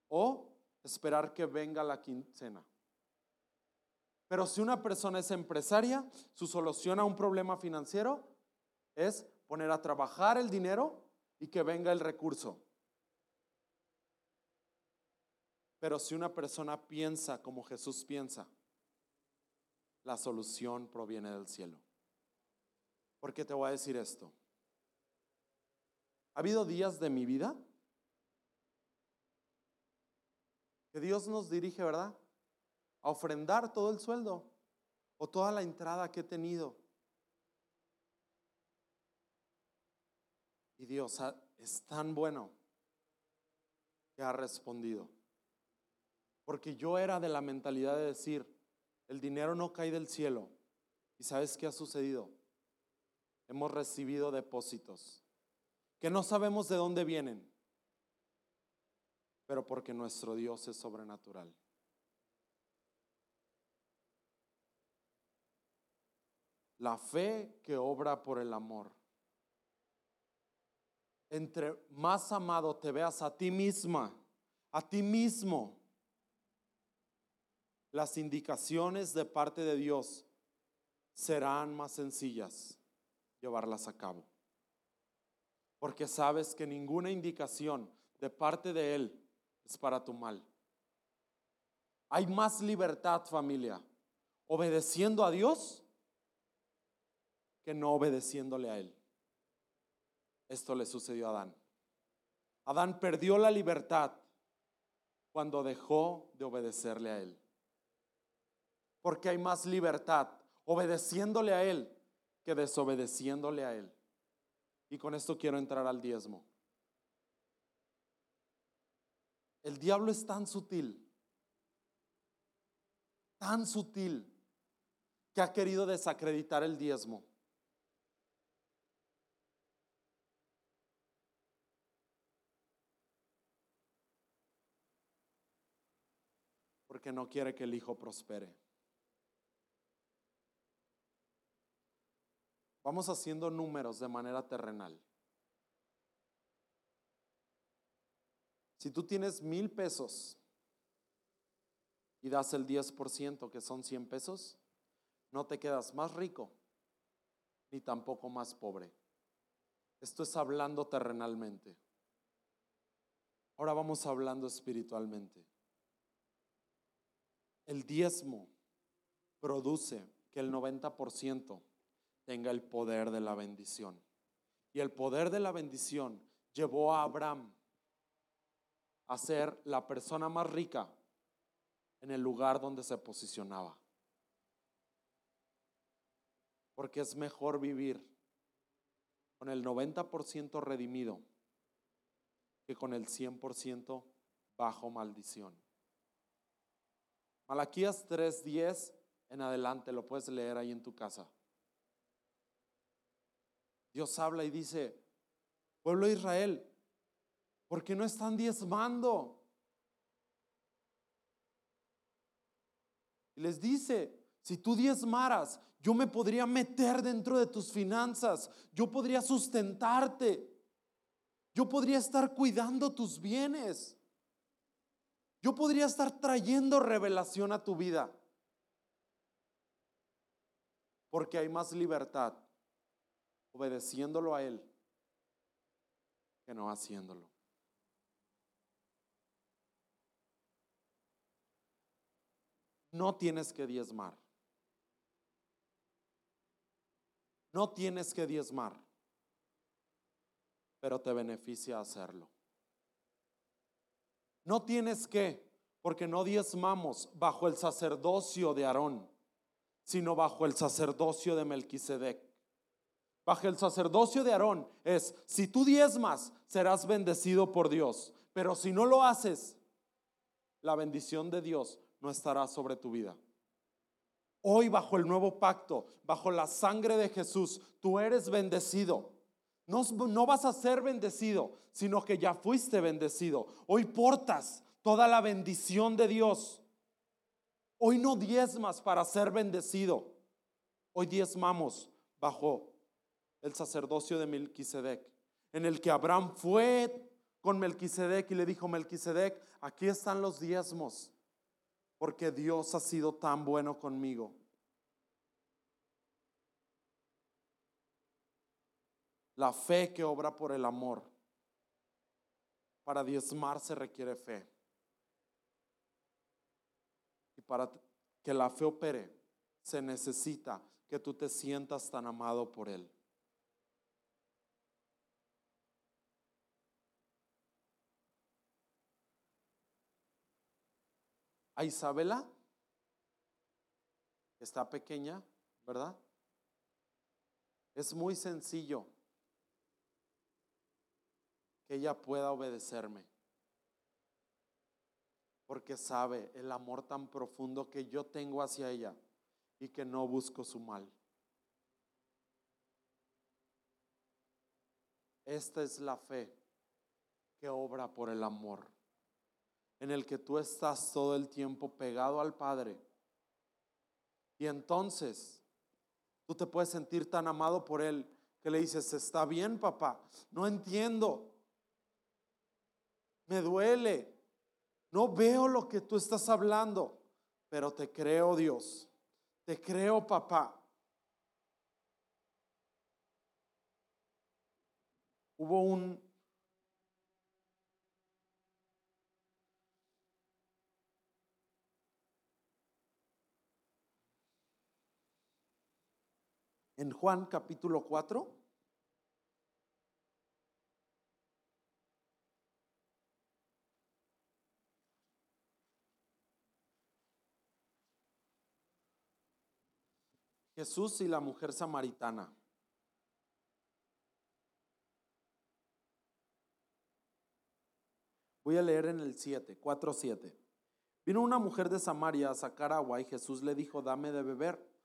o 0.10 0.52
esperar 0.84 1.34
que 1.34 1.46
venga 1.46 1.84
la 1.84 2.02
quincena. 2.02 2.62
Pero 4.28 4.48
si 4.48 4.62
una 4.62 4.82
persona 4.82 5.20
es 5.20 5.30
empresaria, 5.32 6.04
su 6.34 6.48
solución 6.48 7.00
a 7.00 7.04
un 7.04 7.16
problema 7.16 7.58
financiero 7.58 8.28
es 8.96 9.26
poner 9.48 9.70
a 9.72 9.82
trabajar 9.82 10.38
el 10.38 10.50
dinero 10.50 11.04
y 11.40 11.48
que 11.48 11.64
venga 11.64 11.92
el 11.92 12.00
recurso. 12.00 12.60
Pero 15.80 16.00
si 16.00 16.16
una 16.16 16.34
persona 16.34 16.88
piensa 16.88 17.42
como 17.42 17.64
Jesús 17.64 18.04
piensa, 18.06 18.48
la 20.04 20.18
solución 20.18 20.88
proviene 20.88 21.32
del 21.32 21.48
cielo. 21.48 21.78
¿Por 23.20 23.34
qué 23.34 23.46
te 23.46 23.54
voy 23.54 23.68
a 23.68 23.72
decir 23.72 23.96
esto? 23.98 24.32
¿Ha 26.34 26.40
habido 26.40 26.66
días 26.66 27.00
de 27.00 27.10
mi 27.10 27.26
vida 27.26 27.56
que 30.92 31.00
Dios 31.00 31.28
nos 31.28 31.50
dirige, 31.50 31.84
verdad? 31.84 32.16
A 33.06 33.12
ofrendar 33.12 33.72
todo 33.72 33.92
el 33.92 34.00
sueldo 34.00 34.44
o 35.20 35.30
toda 35.30 35.52
la 35.52 35.62
entrada 35.62 36.12
que 36.12 36.22
he 36.22 36.24
tenido. 36.24 36.76
Y 40.80 40.88
Dios 40.88 41.20
es 41.60 41.84
tan 41.84 42.16
bueno 42.16 42.50
que 44.16 44.24
ha 44.24 44.34
respondido. 44.34 45.08
Porque 46.46 46.76
yo 46.76 46.98
era 46.98 47.20
de 47.20 47.30
la 47.30 47.42
mentalidad 47.42 47.96
de 47.96 48.06
decir, 48.06 48.44
el 49.08 49.22
dinero 49.22 49.54
no 49.54 49.72
cae 49.72 49.92
del 49.92 50.08
cielo. 50.08 50.50
¿Y 51.20 51.24
sabes 51.24 51.58
qué 51.58 51.68
ha 51.68 51.72
sucedido? 51.72 52.32
Hemos 53.48 53.70
recibido 53.70 54.32
depósitos 54.32 55.24
que 56.00 56.10
no 56.10 56.24
sabemos 56.24 56.70
de 56.70 56.76
dónde 56.76 57.04
vienen, 57.04 57.48
pero 59.46 59.64
porque 59.68 59.94
nuestro 59.94 60.34
Dios 60.34 60.68
es 60.68 60.76
sobrenatural. 60.76 61.56
La 66.86 67.00
fe 67.00 67.62
que 67.64 67.76
obra 67.76 68.22
por 68.22 68.38
el 68.38 68.54
amor. 68.54 68.92
Entre 71.32 71.76
más 71.90 72.32
amado 72.32 72.76
te 72.76 72.92
veas 72.92 73.24
a 73.24 73.36
ti 73.36 73.50
misma, 73.50 74.14
a 74.72 74.88
ti 74.88 75.02
mismo, 75.02 75.80
las 77.92 78.18
indicaciones 78.18 79.16
de 79.16 79.26
parte 79.26 79.62
de 79.62 79.76
Dios 79.76 80.28
serán 81.12 81.76
más 81.76 81.94
sencillas 81.94 82.78
llevarlas 83.42 83.88
a 83.88 83.98
cabo. 83.98 84.24
Porque 85.80 86.08
sabes 86.08 86.54
que 86.54 86.68
ninguna 86.68 87.10
indicación 87.10 87.90
de 88.20 88.30
parte 88.30 88.74
de 88.74 88.94
Él 88.94 89.26
es 89.64 89.76
para 89.76 90.06
tu 90.06 90.14
mal. 90.14 90.46
Hay 92.10 92.28
más 92.28 92.62
libertad, 92.62 93.26
familia, 93.26 93.82
obedeciendo 94.46 95.26
a 95.26 95.32
Dios 95.32 95.82
que 97.66 97.74
no 97.74 97.92
obedeciéndole 97.92 98.70
a 98.70 98.80
Él. 98.80 98.96
Esto 100.48 100.76
le 100.76 100.86
sucedió 100.86 101.28
a 101.28 101.32
Adán. 101.32 101.56
Adán 102.66 103.00
perdió 103.00 103.40
la 103.40 103.50
libertad 103.50 104.14
cuando 105.32 105.64
dejó 105.64 106.32
de 106.36 106.46
obedecerle 106.46 107.10
a 107.10 107.22
Él. 107.22 107.38
Porque 109.02 109.30
hay 109.30 109.40
más 109.40 109.66
libertad 109.66 110.30
obedeciéndole 110.66 111.54
a 111.54 111.64
Él 111.64 111.92
que 112.44 112.54
desobedeciéndole 112.54 113.66
a 113.66 113.76
Él. 113.76 113.92
Y 114.90 115.00
con 115.00 115.16
esto 115.16 115.38
quiero 115.38 115.58
entrar 115.58 115.86
al 115.88 116.00
diezmo. 116.00 116.46
El 119.64 119.80
diablo 119.80 120.12
es 120.12 120.24
tan 120.28 120.46
sutil, 120.46 121.04
tan 123.40 123.66
sutil, 123.66 124.32
que 125.34 125.42
ha 125.42 125.52
querido 125.52 125.88
desacreditar 125.88 126.62
el 126.62 126.78
diezmo. 126.78 127.26
Porque 136.96 137.12
no 137.12 137.28
quiere 137.28 137.54
que 137.54 137.66
el 137.66 137.74
hijo 137.74 138.00
prospere. 138.00 138.56
Vamos 142.82 143.10
haciendo 143.10 143.52
números 143.52 144.00
de 144.00 144.08
manera 144.08 144.48
terrenal. 144.48 144.98
Si 148.78 148.92
tú 148.92 149.04
tienes 149.04 149.42
mil 149.42 149.70
pesos 149.70 150.38
y 152.22 152.30
das 152.30 152.54
el 152.54 152.66
10%, 152.66 153.52
que 153.52 153.60
son 153.60 153.84
100 153.84 154.08
pesos, 154.08 154.58
no 155.32 155.46
te 155.46 155.60
quedas 155.60 155.94
más 155.94 156.14
rico 156.14 156.50
ni 157.72 157.82
tampoco 157.82 158.30
más 158.30 158.56
pobre. 158.56 158.90
Esto 160.00 160.24
es 160.24 160.34
hablando 160.38 160.88
terrenalmente. 160.88 161.78
Ahora 163.58 163.74
vamos 163.74 164.06
hablando 164.06 164.48
espiritualmente. 164.48 165.55
El 167.66 167.86
diezmo 167.86 168.48
produce 169.40 170.08
que 170.32 170.40
el 170.40 170.52
90% 170.52 171.62
tenga 172.26 172.52
el 172.52 172.62
poder 172.62 173.12
de 173.12 173.22
la 173.22 173.36
bendición. 173.36 174.00
Y 174.74 174.80
el 174.80 174.92
poder 174.92 175.30
de 175.30 175.40
la 175.40 175.52
bendición 175.52 176.22
llevó 176.54 176.94
a 176.94 177.04
Abraham 177.04 177.54
a 179.08 179.18
ser 179.18 179.62
la 179.66 179.88
persona 179.88 180.28
más 180.30 180.50
rica 180.50 180.90
en 182.02 182.12
el 182.12 182.22
lugar 182.22 182.60
donde 182.60 182.84
se 182.84 182.98
posicionaba. 182.98 183.78
Porque 186.76 187.00
es 187.02 187.16
mejor 187.16 187.60
vivir 187.60 188.06
con 189.38 189.50
el 189.50 189.64
90% 189.64 190.62
redimido 190.62 191.22
que 192.66 192.76
con 192.76 192.94
el 192.94 193.06
100% 193.06 194.04
bajo 194.58 194.90
maldición. 194.90 195.65
Malaquías 197.48 198.06
3:10 198.08 198.94
en 199.30 199.42
adelante, 199.42 199.92
lo 199.92 200.08
puedes 200.08 200.28
leer 200.30 200.58
ahí 200.58 200.72
en 200.72 200.82
tu 200.82 200.94
casa. 200.96 201.28
Dios 203.94 204.18
habla 204.20 204.44
y 204.44 204.50
dice, 204.50 205.02
pueblo 205.82 206.08
de 206.08 206.14
Israel, 206.14 206.68
¿por 207.68 207.84
qué 207.84 207.96
no 207.96 208.04
están 208.04 208.36
diezmando? 208.36 209.42
Y 213.36 213.42
les 213.42 213.60
dice, 213.60 214.20
si 214.42 214.58
tú 214.58 214.76
diezmaras, 214.76 215.60
yo 215.80 215.94
me 215.94 216.08
podría 216.08 216.46
meter 216.46 217.02
dentro 217.02 217.38
de 217.38 217.48
tus 217.48 217.72
finanzas, 217.72 218.50
yo 218.74 218.92
podría 218.92 219.22
sustentarte, 219.22 220.52
yo 221.54 221.70
podría 221.70 222.00
estar 222.00 222.34
cuidando 222.34 222.94
tus 222.94 223.20
bienes, 223.20 223.95
yo 225.46 225.54
podría 225.54 225.86
estar 225.86 226.20
trayendo 226.20 226.80
revelación 226.80 227.52
a 227.52 227.64
tu 227.64 227.76
vida, 227.76 228.12
porque 231.12 231.38
hay 231.38 231.48
más 231.50 231.72
libertad 231.72 232.34
obedeciéndolo 233.52 234.34
a 234.34 234.42
Él 234.42 234.60
que 236.48 236.56
no 236.56 236.72
haciéndolo. 236.72 237.30
No 242.90 243.14
tienes 243.14 243.54
que 243.54 243.68
diezmar. 243.68 244.18
No 247.52 247.70
tienes 247.70 248.16
que 248.16 248.26
diezmar, 248.26 248.74
pero 250.80 251.00
te 251.00 251.14
beneficia 251.14 251.80
hacerlo. 251.80 252.35
No 254.46 254.62
tienes 254.64 255.08
que, 255.08 255.44
porque 255.82 256.08
no 256.08 256.24
diezmamos 256.24 257.10
bajo 257.14 257.48
el 257.48 257.58
sacerdocio 257.58 258.54
de 258.54 258.66
Aarón, 258.66 259.08
sino 259.84 260.16
bajo 260.16 260.46
el 260.46 260.54
sacerdocio 260.54 261.36
de 261.36 261.46
Melquisedec. 261.46 262.22
Bajo 263.26 263.48
el 263.48 263.58
sacerdocio 263.58 264.24
de 264.24 264.32
Aarón 264.32 264.68
es, 264.84 265.16
si 265.26 265.48
tú 265.48 265.66
diezmas, 265.66 266.32
serás 266.46 266.86
bendecido 266.86 267.52
por 267.52 267.70
Dios, 267.70 268.14
pero 268.34 268.54
si 268.54 268.72
no 268.72 268.86
lo 268.86 269.04
haces, 269.04 269.58
la 270.62 270.76
bendición 270.76 271.32
de 271.32 271.42
Dios 271.42 271.80
no 272.02 272.12
estará 272.12 272.48
sobre 272.48 272.76
tu 272.76 272.92
vida. 272.92 273.16
Hoy 274.42 274.70
bajo 274.70 274.98
el 274.98 275.08
nuevo 275.08 275.40
pacto, 275.40 275.88
bajo 276.04 276.30
la 276.30 276.46
sangre 276.46 276.98
de 276.98 277.10
Jesús, 277.10 277.62
tú 277.80 278.00
eres 278.00 278.30
bendecido. 278.30 279.15
No, 279.68 280.26
vas 280.26 280.46
a 280.46 280.54
ser 280.54 280.82
bendecido, 280.82 281.58
sino 281.72 282.04
que 282.04 282.18
ya 282.18 282.34
fuiste 282.34 282.82
bendecido. 282.82 283.48
Hoy 283.68 283.86
portas 283.86 284.64
toda 284.82 285.08
la 285.08 285.22
bendición 285.22 285.98
de 285.98 286.08
Dios. 286.08 286.62
Hoy 287.78 287.98
no 287.98 288.16
diezmas 288.16 288.82
para 288.82 289.04
ser 289.04 289.32
bendecido. 289.32 290.14
Hoy 290.94 291.08
diezmamos 291.08 291.90
bajo 292.20 292.70
el 293.42 293.54
sacerdocio 293.54 294.18
de 294.20 294.28
Melquisedec, 294.28 295.06
en 295.52 295.66
el 295.66 295.82
que 295.82 295.92
Abraham 295.92 296.34
fue 296.36 297.10
con 297.42 297.60
Melquisedec 297.60 298.32
y 298.32 298.36
le 298.36 298.46
dijo, 298.46 298.68
Melquisedec, 298.68 299.40
aquí 299.62 299.88
están 299.88 300.22
los 300.22 300.40
diezmos 300.40 301.12
porque 301.98 302.32
Dios 302.32 302.74
ha 302.76 302.80
sido 302.80 303.14
tan 303.14 303.46
bueno 303.46 303.80
conmigo. 303.80 304.32
La 309.36 309.52
fe 309.52 309.94
que 309.94 310.04
obra 310.04 310.36
por 310.36 310.52
el 310.52 310.66
amor. 310.66 311.04
Para 312.84 313.04
diezmar 313.04 313.60
se 313.60 313.76
requiere 313.76 314.16
fe. 314.16 314.48
Y 317.36 317.42
para 317.42 317.70
que 318.24 318.34
la 318.34 318.50
fe 318.50 318.66
opere, 318.66 319.14
se 319.62 319.82
necesita 319.82 320.62
que 320.88 321.00
tú 321.00 321.14
te 321.14 321.28
sientas 321.28 321.90
tan 321.90 322.06
amado 322.06 322.52
por 322.52 322.70
Él. 322.70 322.90
a 331.56 331.64
Isabela, 331.64 332.26
está 334.40 334.70
pequeña, 334.70 335.24
¿verdad? 335.66 335.96
Es 337.74 337.94
muy 337.94 338.16
sencillo 338.16 338.86
que 341.68 341.76
ella 341.76 342.00
pueda 342.00 342.32
obedecerme, 342.32 343.04
porque 345.46 345.78
sabe 345.78 346.32
el 346.34 346.52
amor 346.52 346.84
tan 346.84 347.08
profundo 347.08 347.70
que 347.70 347.86
yo 347.86 348.06
tengo 348.06 348.42
hacia 348.42 348.70
ella 348.70 348.96
y 349.60 349.70
que 349.70 349.86
no 349.86 350.08
busco 350.08 350.44
su 350.44 350.60
mal. 350.60 350.90
Esta 355.26 355.64
es 355.64 355.80
la 355.80 355.98
fe 355.98 356.32
que 357.40 357.50
obra 357.50 357.92
por 357.92 358.10
el 358.10 358.24
amor 358.24 358.68
en 359.80 359.92
el 359.92 360.06
que 360.06 360.18
tú 360.18 360.38
estás 360.38 360.92
todo 360.94 361.16
el 361.16 361.30
tiempo 361.30 361.76
pegado 361.76 362.22
al 362.22 362.34
Padre. 362.34 362.78
Y 364.38 364.48
entonces 364.48 365.42
tú 366.26 366.36
te 366.36 366.46
puedes 366.46 366.70
sentir 366.70 367.10
tan 367.10 367.28
amado 367.28 367.66
por 367.66 367.82
Él 367.82 368.08
que 368.42 368.50
le 368.50 368.60
dices, 368.60 368.94
está 368.94 369.26
bien 369.26 369.60
papá, 369.60 370.00
no 370.32 370.46
entiendo, 370.46 371.35
me 373.28 373.42
duele, 373.42 374.14
no 374.92 375.14
veo 375.14 375.48
lo 375.48 375.68
que 375.68 375.82
tú 375.82 375.98
estás 375.98 376.30
hablando, 376.30 377.02
pero 377.50 377.74
te 377.74 377.92
creo 377.92 378.36
Dios, 378.36 378.90
te 379.44 379.60
creo 379.60 380.06
papá. 380.06 380.62
Hubo 385.38 385.64
un, 385.64 386.02
en 396.78 396.92
Juan 396.92 397.26
capítulo 397.26 397.84
4. 397.84 398.35
Jesús 410.56 411.02
y 411.02 411.08
la 411.08 411.20
mujer 411.20 411.54
samaritana. 411.54 412.34
Voy 418.44 418.58
a 418.58 418.62
leer 418.62 418.86
en 418.86 419.00
el 419.00 419.18
7, 419.18 419.58
4, 419.58 419.94
7. 419.94 420.38
Vino 421.06 421.22
una 421.22 421.40
mujer 421.40 421.70
de 421.70 421.80
Samaria 421.80 422.30
a 422.30 422.36
sacar 422.36 422.72
agua 422.72 423.02
y 423.02 423.06
Jesús 423.06 423.44
le 423.44 423.56
dijo, 423.56 423.82
dame 423.82 424.12
de 424.12 424.22
beber 424.22 424.76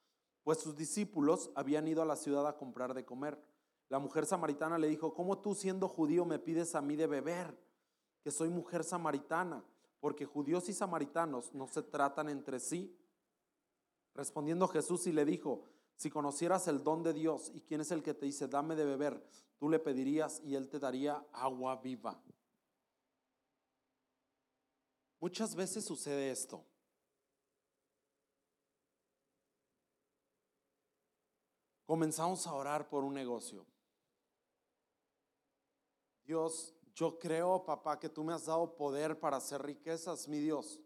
pues 0.43 0.59
sus 0.59 0.77
discípulos 0.77 1.51
habían 1.55 1.87
ido 1.87 2.03
a 2.03 2.07
la 2.07 2.17
ciudad 2.17 2.47
a 2.47 2.57
comprar 2.57 2.95
de 2.95 3.05
comer. 3.05 3.39
La 3.89 3.99
mujer 3.99 4.27
samaritana 4.27 4.79
le 4.79 4.89
dijo, 4.89 5.13
¿cómo 5.15 5.39
tú 5.39 5.55
siendo 5.55 5.89
judío 5.89 6.25
me 6.25 6.39
pides 6.39 6.75
a 6.75 6.81
mí 6.81 6.97
de 6.97 7.07
beber? 7.07 7.59
Que 8.23 8.31
soy 8.31 8.49
mujer 8.49 8.85
samaritana, 8.85 9.65
porque 10.01 10.27
judíos 10.27 10.69
y 10.69 10.73
samaritanos 10.73 11.55
no 11.55 11.67
se 11.67 11.83
tratan 11.83 12.29
entre 12.29 12.61
sí. 12.61 12.97
Respondiendo 14.15 14.69
Jesús 14.69 15.07
y 15.07 15.13
le 15.13 15.25
dijo, 15.25 15.65
si 15.97 16.11
conocieras 16.11 16.69
el 16.69 16.83
don 16.83 17.03
de 17.03 17.13
Dios 17.13 17.51
y 17.55 17.61
quién 17.61 17.81
es 17.81 17.91
el 17.91 18.03
que 18.03 18.15
te 18.15 18.27
dice, 18.27 18.49
dame 18.49 18.75
de 18.77 18.85
beber, 18.85 19.23
tú 19.59 19.69
le 19.69 19.79
pedirías 19.79 20.41
y 20.45 20.55
él 20.55 20.69
te 20.69 20.79
daría 20.79 21.25
agua 21.33 21.77
viva. 21.77 22.23
Muchas 25.21 25.55
veces 25.55 25.85
sucede 25.85 26.31
esto. 26.31 26.65
comenzamos 31.91 32.47
a 32.47 32.55
orar 32.55 32.89
por 32.89 33.03
un 33.03 33.13
negocio. 33.13 33.67
Dios, 36.23 36.73
yo 36.95 37.19
creo, 37.19 37.65
papá, 37.65 37.99
que 37.99 38.09
tú 38.09 38.23
me 38.23 38.33
has 38.33 38.47
dado 38.47 38.77
poder 38.77 39.19
para 39.19 39.39
hacer 39.39 39.61
riquezas, 39.61 40.29
mi 40.29 40.39
Dios. 40.39 40.81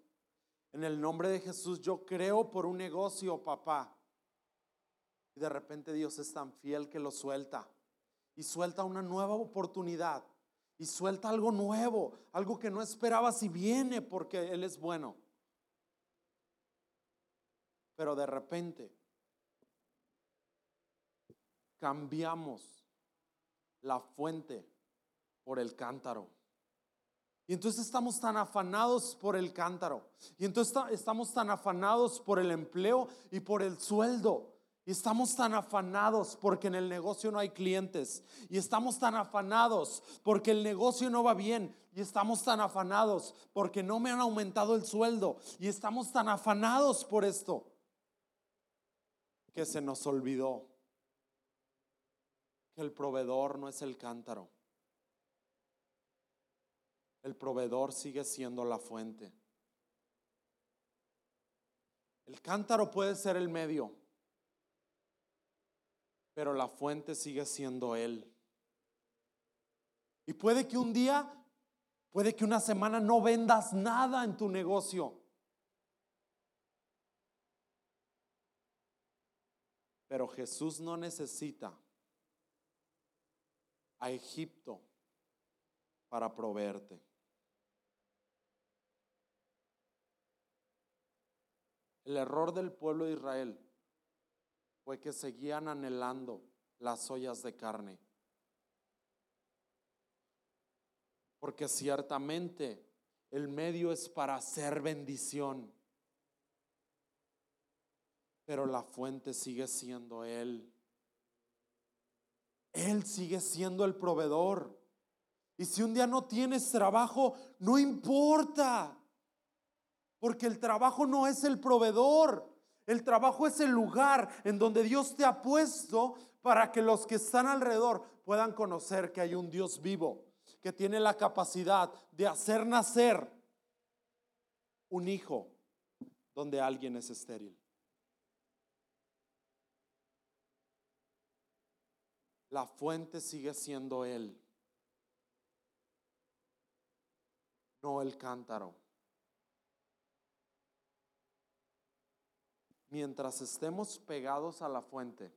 En 0.74 0.82
el 0.82 1.00
nombre 1.00 1.28
de 1.28 1.38
Jesús, 1.38 1.80
yo 1.80 2.04
creo 2.04 2.50
por 2.50 2.66
un 2.66 2.76
negocio, 2.76 3.40
papá. 3.44 3.96
Y 5.36 5.38
de 5.38 5.48
repente 5.48 5.92
Dios 5.92 6.18
es 6.18 6.32
tan 6.32 6.52
fiel 6.52 6.88
que 6.88 6.98
lo 6.98 7.12
suelta. 7.12 7.70
Y 8.34 8.42
suelta 8.42 8.82
una 8.82 9.00
nueva 9.00 9.34
oportunidad. 9.34 10.24
y 10.76 10.86
suelta 10.86 11.28
algo 11.28 11.52
nuevo, 11.52 12.18
algo 12.32 12.58
que 12.58 12.68
no 12.68 12.82
esperabas 12.82 13.40
y 13.44 13.48
viene 13.48 14.02
porque 14.02 14.52
Él 14.52 14.64
es 14.64 14.76
bueno. 14.80 15.16
Pero 17.94 18.16
de 18.16 18.26
repente 18.26 18.92
cambiamos 21.78 22.84
la 23.82 24.00
fuente 24.00 24.68
por 25.44 25.60
el 25.60 25.76
cántaro. 25.76 26.33
Y 27.46 27.52
entonces 27.52 27.86
estamos 27.86 28.20
tan 28.20 28.36
afanados 28.36 29.16
por 29.20 29.36
el 29.36 29.52
cántaro. 29.52 30.02
Y 30.38 30.44
entonces 30.46 30.74
estamos 30.90 31.32
tan 31.32 31.50
afanados 31.50 32.20
por 32.20 32.38
el 32.38 32.50
empleo 32.50 33.08
y 33.30 33.40
por 33.40 33.62
el 33.62 33.78
sueldo. 33.78 34.54
Y 34.86 34.90
estamos 34.90 35.34
tan 35.34 35.54
afanados 35.54 36.36
porque 36.40 36.68
en 36.68 36.74
el 36.74 36.88
negocio 36.88 37.30
no 37.30 37.38
hay 37.38 37.50
clientes. 37.50 38.22
Y 38.48 38.56
estamos 38.56 38.98
tan 38.98 39.14
afanados 39.14 40.02
porque 40.22 40.50
el 40.50 40.62
negocio 40.62 41.10
no 41.10 41.22
va 41.22 41.34
bien. 41.34 41.74
Y 41.94 42.00
estamos 42.00 42.42
tan 42.42 42.60
afanados 42.60 43.34
porque 43.52 43.82
no 43.82 44.00
me 44.00 44.10
han 44.10 44.20
aumentado 44.20 44.74
el 44.74 44.84
sueldo. 44.84 45.36
Y 45.58 45.68
estamos 45.68 46.12
tan 46.12 46.28
afanados 46.28 47.04
por 47.04 47.24
esto 47.24 47.66
que 49.54 49.64
se 49.64 49.80
nos 49.80 50.06
olvidó 50.06 50.66
que 52.74 52.82
el 52.82 52.92
proveedor 52.92 53.58
no 53.58 53.68
es 53.68 53.80
el 53.82 53.96
cántaro. 53.96 54.50
El 57.24 57.34
proveedor 57.34 57.92
sigue 57.92 58.22
siendo 58.22 58.66
la 58.66 58.78
fuente. 58.78 59.32
El 62.26 62.40
cántaro 62.42 62.90
puede 62.90 63.14
ser 63.14 63.36
el 63.36 63.48
medio, 63.48 63.94
pero 66.34 66.52
la 66.52 66.68
fuente 66.68 67.14
sigue 67.14 67.46
siendo 67.46 67.96
Él. 67.96 68.30
Y 70.26 70.34
puede 70.34 70.68
que 70.68 70.76
un 70.76 70.92
día, 70.92 71.34
puede 72.10 72.36
que 72.36 72.44
una 72.44 72.60
semana 72.60 73.00
no 73.00 73.22
vendas 73.22 73.72
nada 73.72 74.22
en 74.22 74.36
tu 74.36 74.50
negocio. 74.50 75.18
Pero 80.08 80.28
Jesús 80.28 80.78
no 80.78 80.98
necesita 80.98 81.74
a 83.98 84.10
Egipto 84.10 84.82
para 86.10 86.34
proveerte. 86.34 87.13
El 92.04 92.16
error 92.16 92.52
del 92.52 92.70
pueblo 92.70 93.06
de 93.06 93.12
Israel 93.12 93.58
fue 94.84 95.00
que 95.00 95.12
seguían 95.12 95.68
anhelando 95.68 96.42
las 96.78 97.10
ollas 97.10 97.42
de 97.42 97.56
carne. 97.56 97.98
Porque 101.38 101.68
ciertamente 101.68 102.84
el 103.30 103.48
medio 103.48 103.90
es 103.90 104.08
para 104.08 104.36
hacer 104.36 104.80
bendición. 104.80 105.72
Pero 108.44 108.66
la 108.66 108.82
fuente 108.82 109.32
sigue 109.32 109.66
siendo 109.66 110.24
Él. 110.24 110.70
Él 112.72 113.04
sigue 113.04 113.40
siendo 113.40 113.84
el 113.84 113.94
proveedor. 113.94 114.78
Y 115.56 115.64
si 115.64 115.82
un 115.82 115.94
día 115.94 116.06
no 116.06 116.24
tienes 116.24 116.70
trabajo, 116.70 117.34
no 117.60 117.78
importa. 117.78 118.98
Porque 120.24 120.46
el 120.46 120.58
trabajo 120.58 121.04
no 121.04 121.26
es 121.26 121.44
el 121.44 121.60
proveedor. 121.60 122.50
El 122.86 123.04
trabajo 123.04 123.46
es 123.46 123.60
el 123.60 123.68
lugar 123.68 124.26
en 124.44 124.58
donde 124.58 124.82
Dios 124.82 125.14
te 125.14 125.22
ha 125.22 125.42
puesto 125.42 126.14
para 126.40 126.72
que 126.72 126.80
los 126.80 127.06
que 127.06 127.16
están 127.16 127.46
alrededor 127.46 128.02
puedan 128.24 128.54
conocer 128.54 129.12
que 129.12 129.20
hay 129.20 129.34
un 129.34 129.50
Dios 129.50 129.82
vivo, 129.82 130.24
que 130.62 130.72
tiene 130.72 130.98
la 130.98 131.12
capacidad 131.12 131.92
de 132.10 132.26
hacer 132.26 132.64
nacer 132.64 133.30
un 134.88 135.08
hijo 135.08 135.50
donde 136.34 136.58
alguien 136.58 136.96
es 136.96 137.10
estéril. 137.10 137.54
La 142.48 142.64
fuente 142.64 143.20
sigue 143.20 143.52
siendo 143.52 144.06
Él, 144.06 144.40
no 147.82 148.00
el 148.00 148.16
cántaro. 148.16 148.83
Mientras 152.94 153.40
estemos 153.40 153.98
pegados 153.98 154.62
a 154.62 154.68
la 154.68 154.80
fuente, 154.80 155.34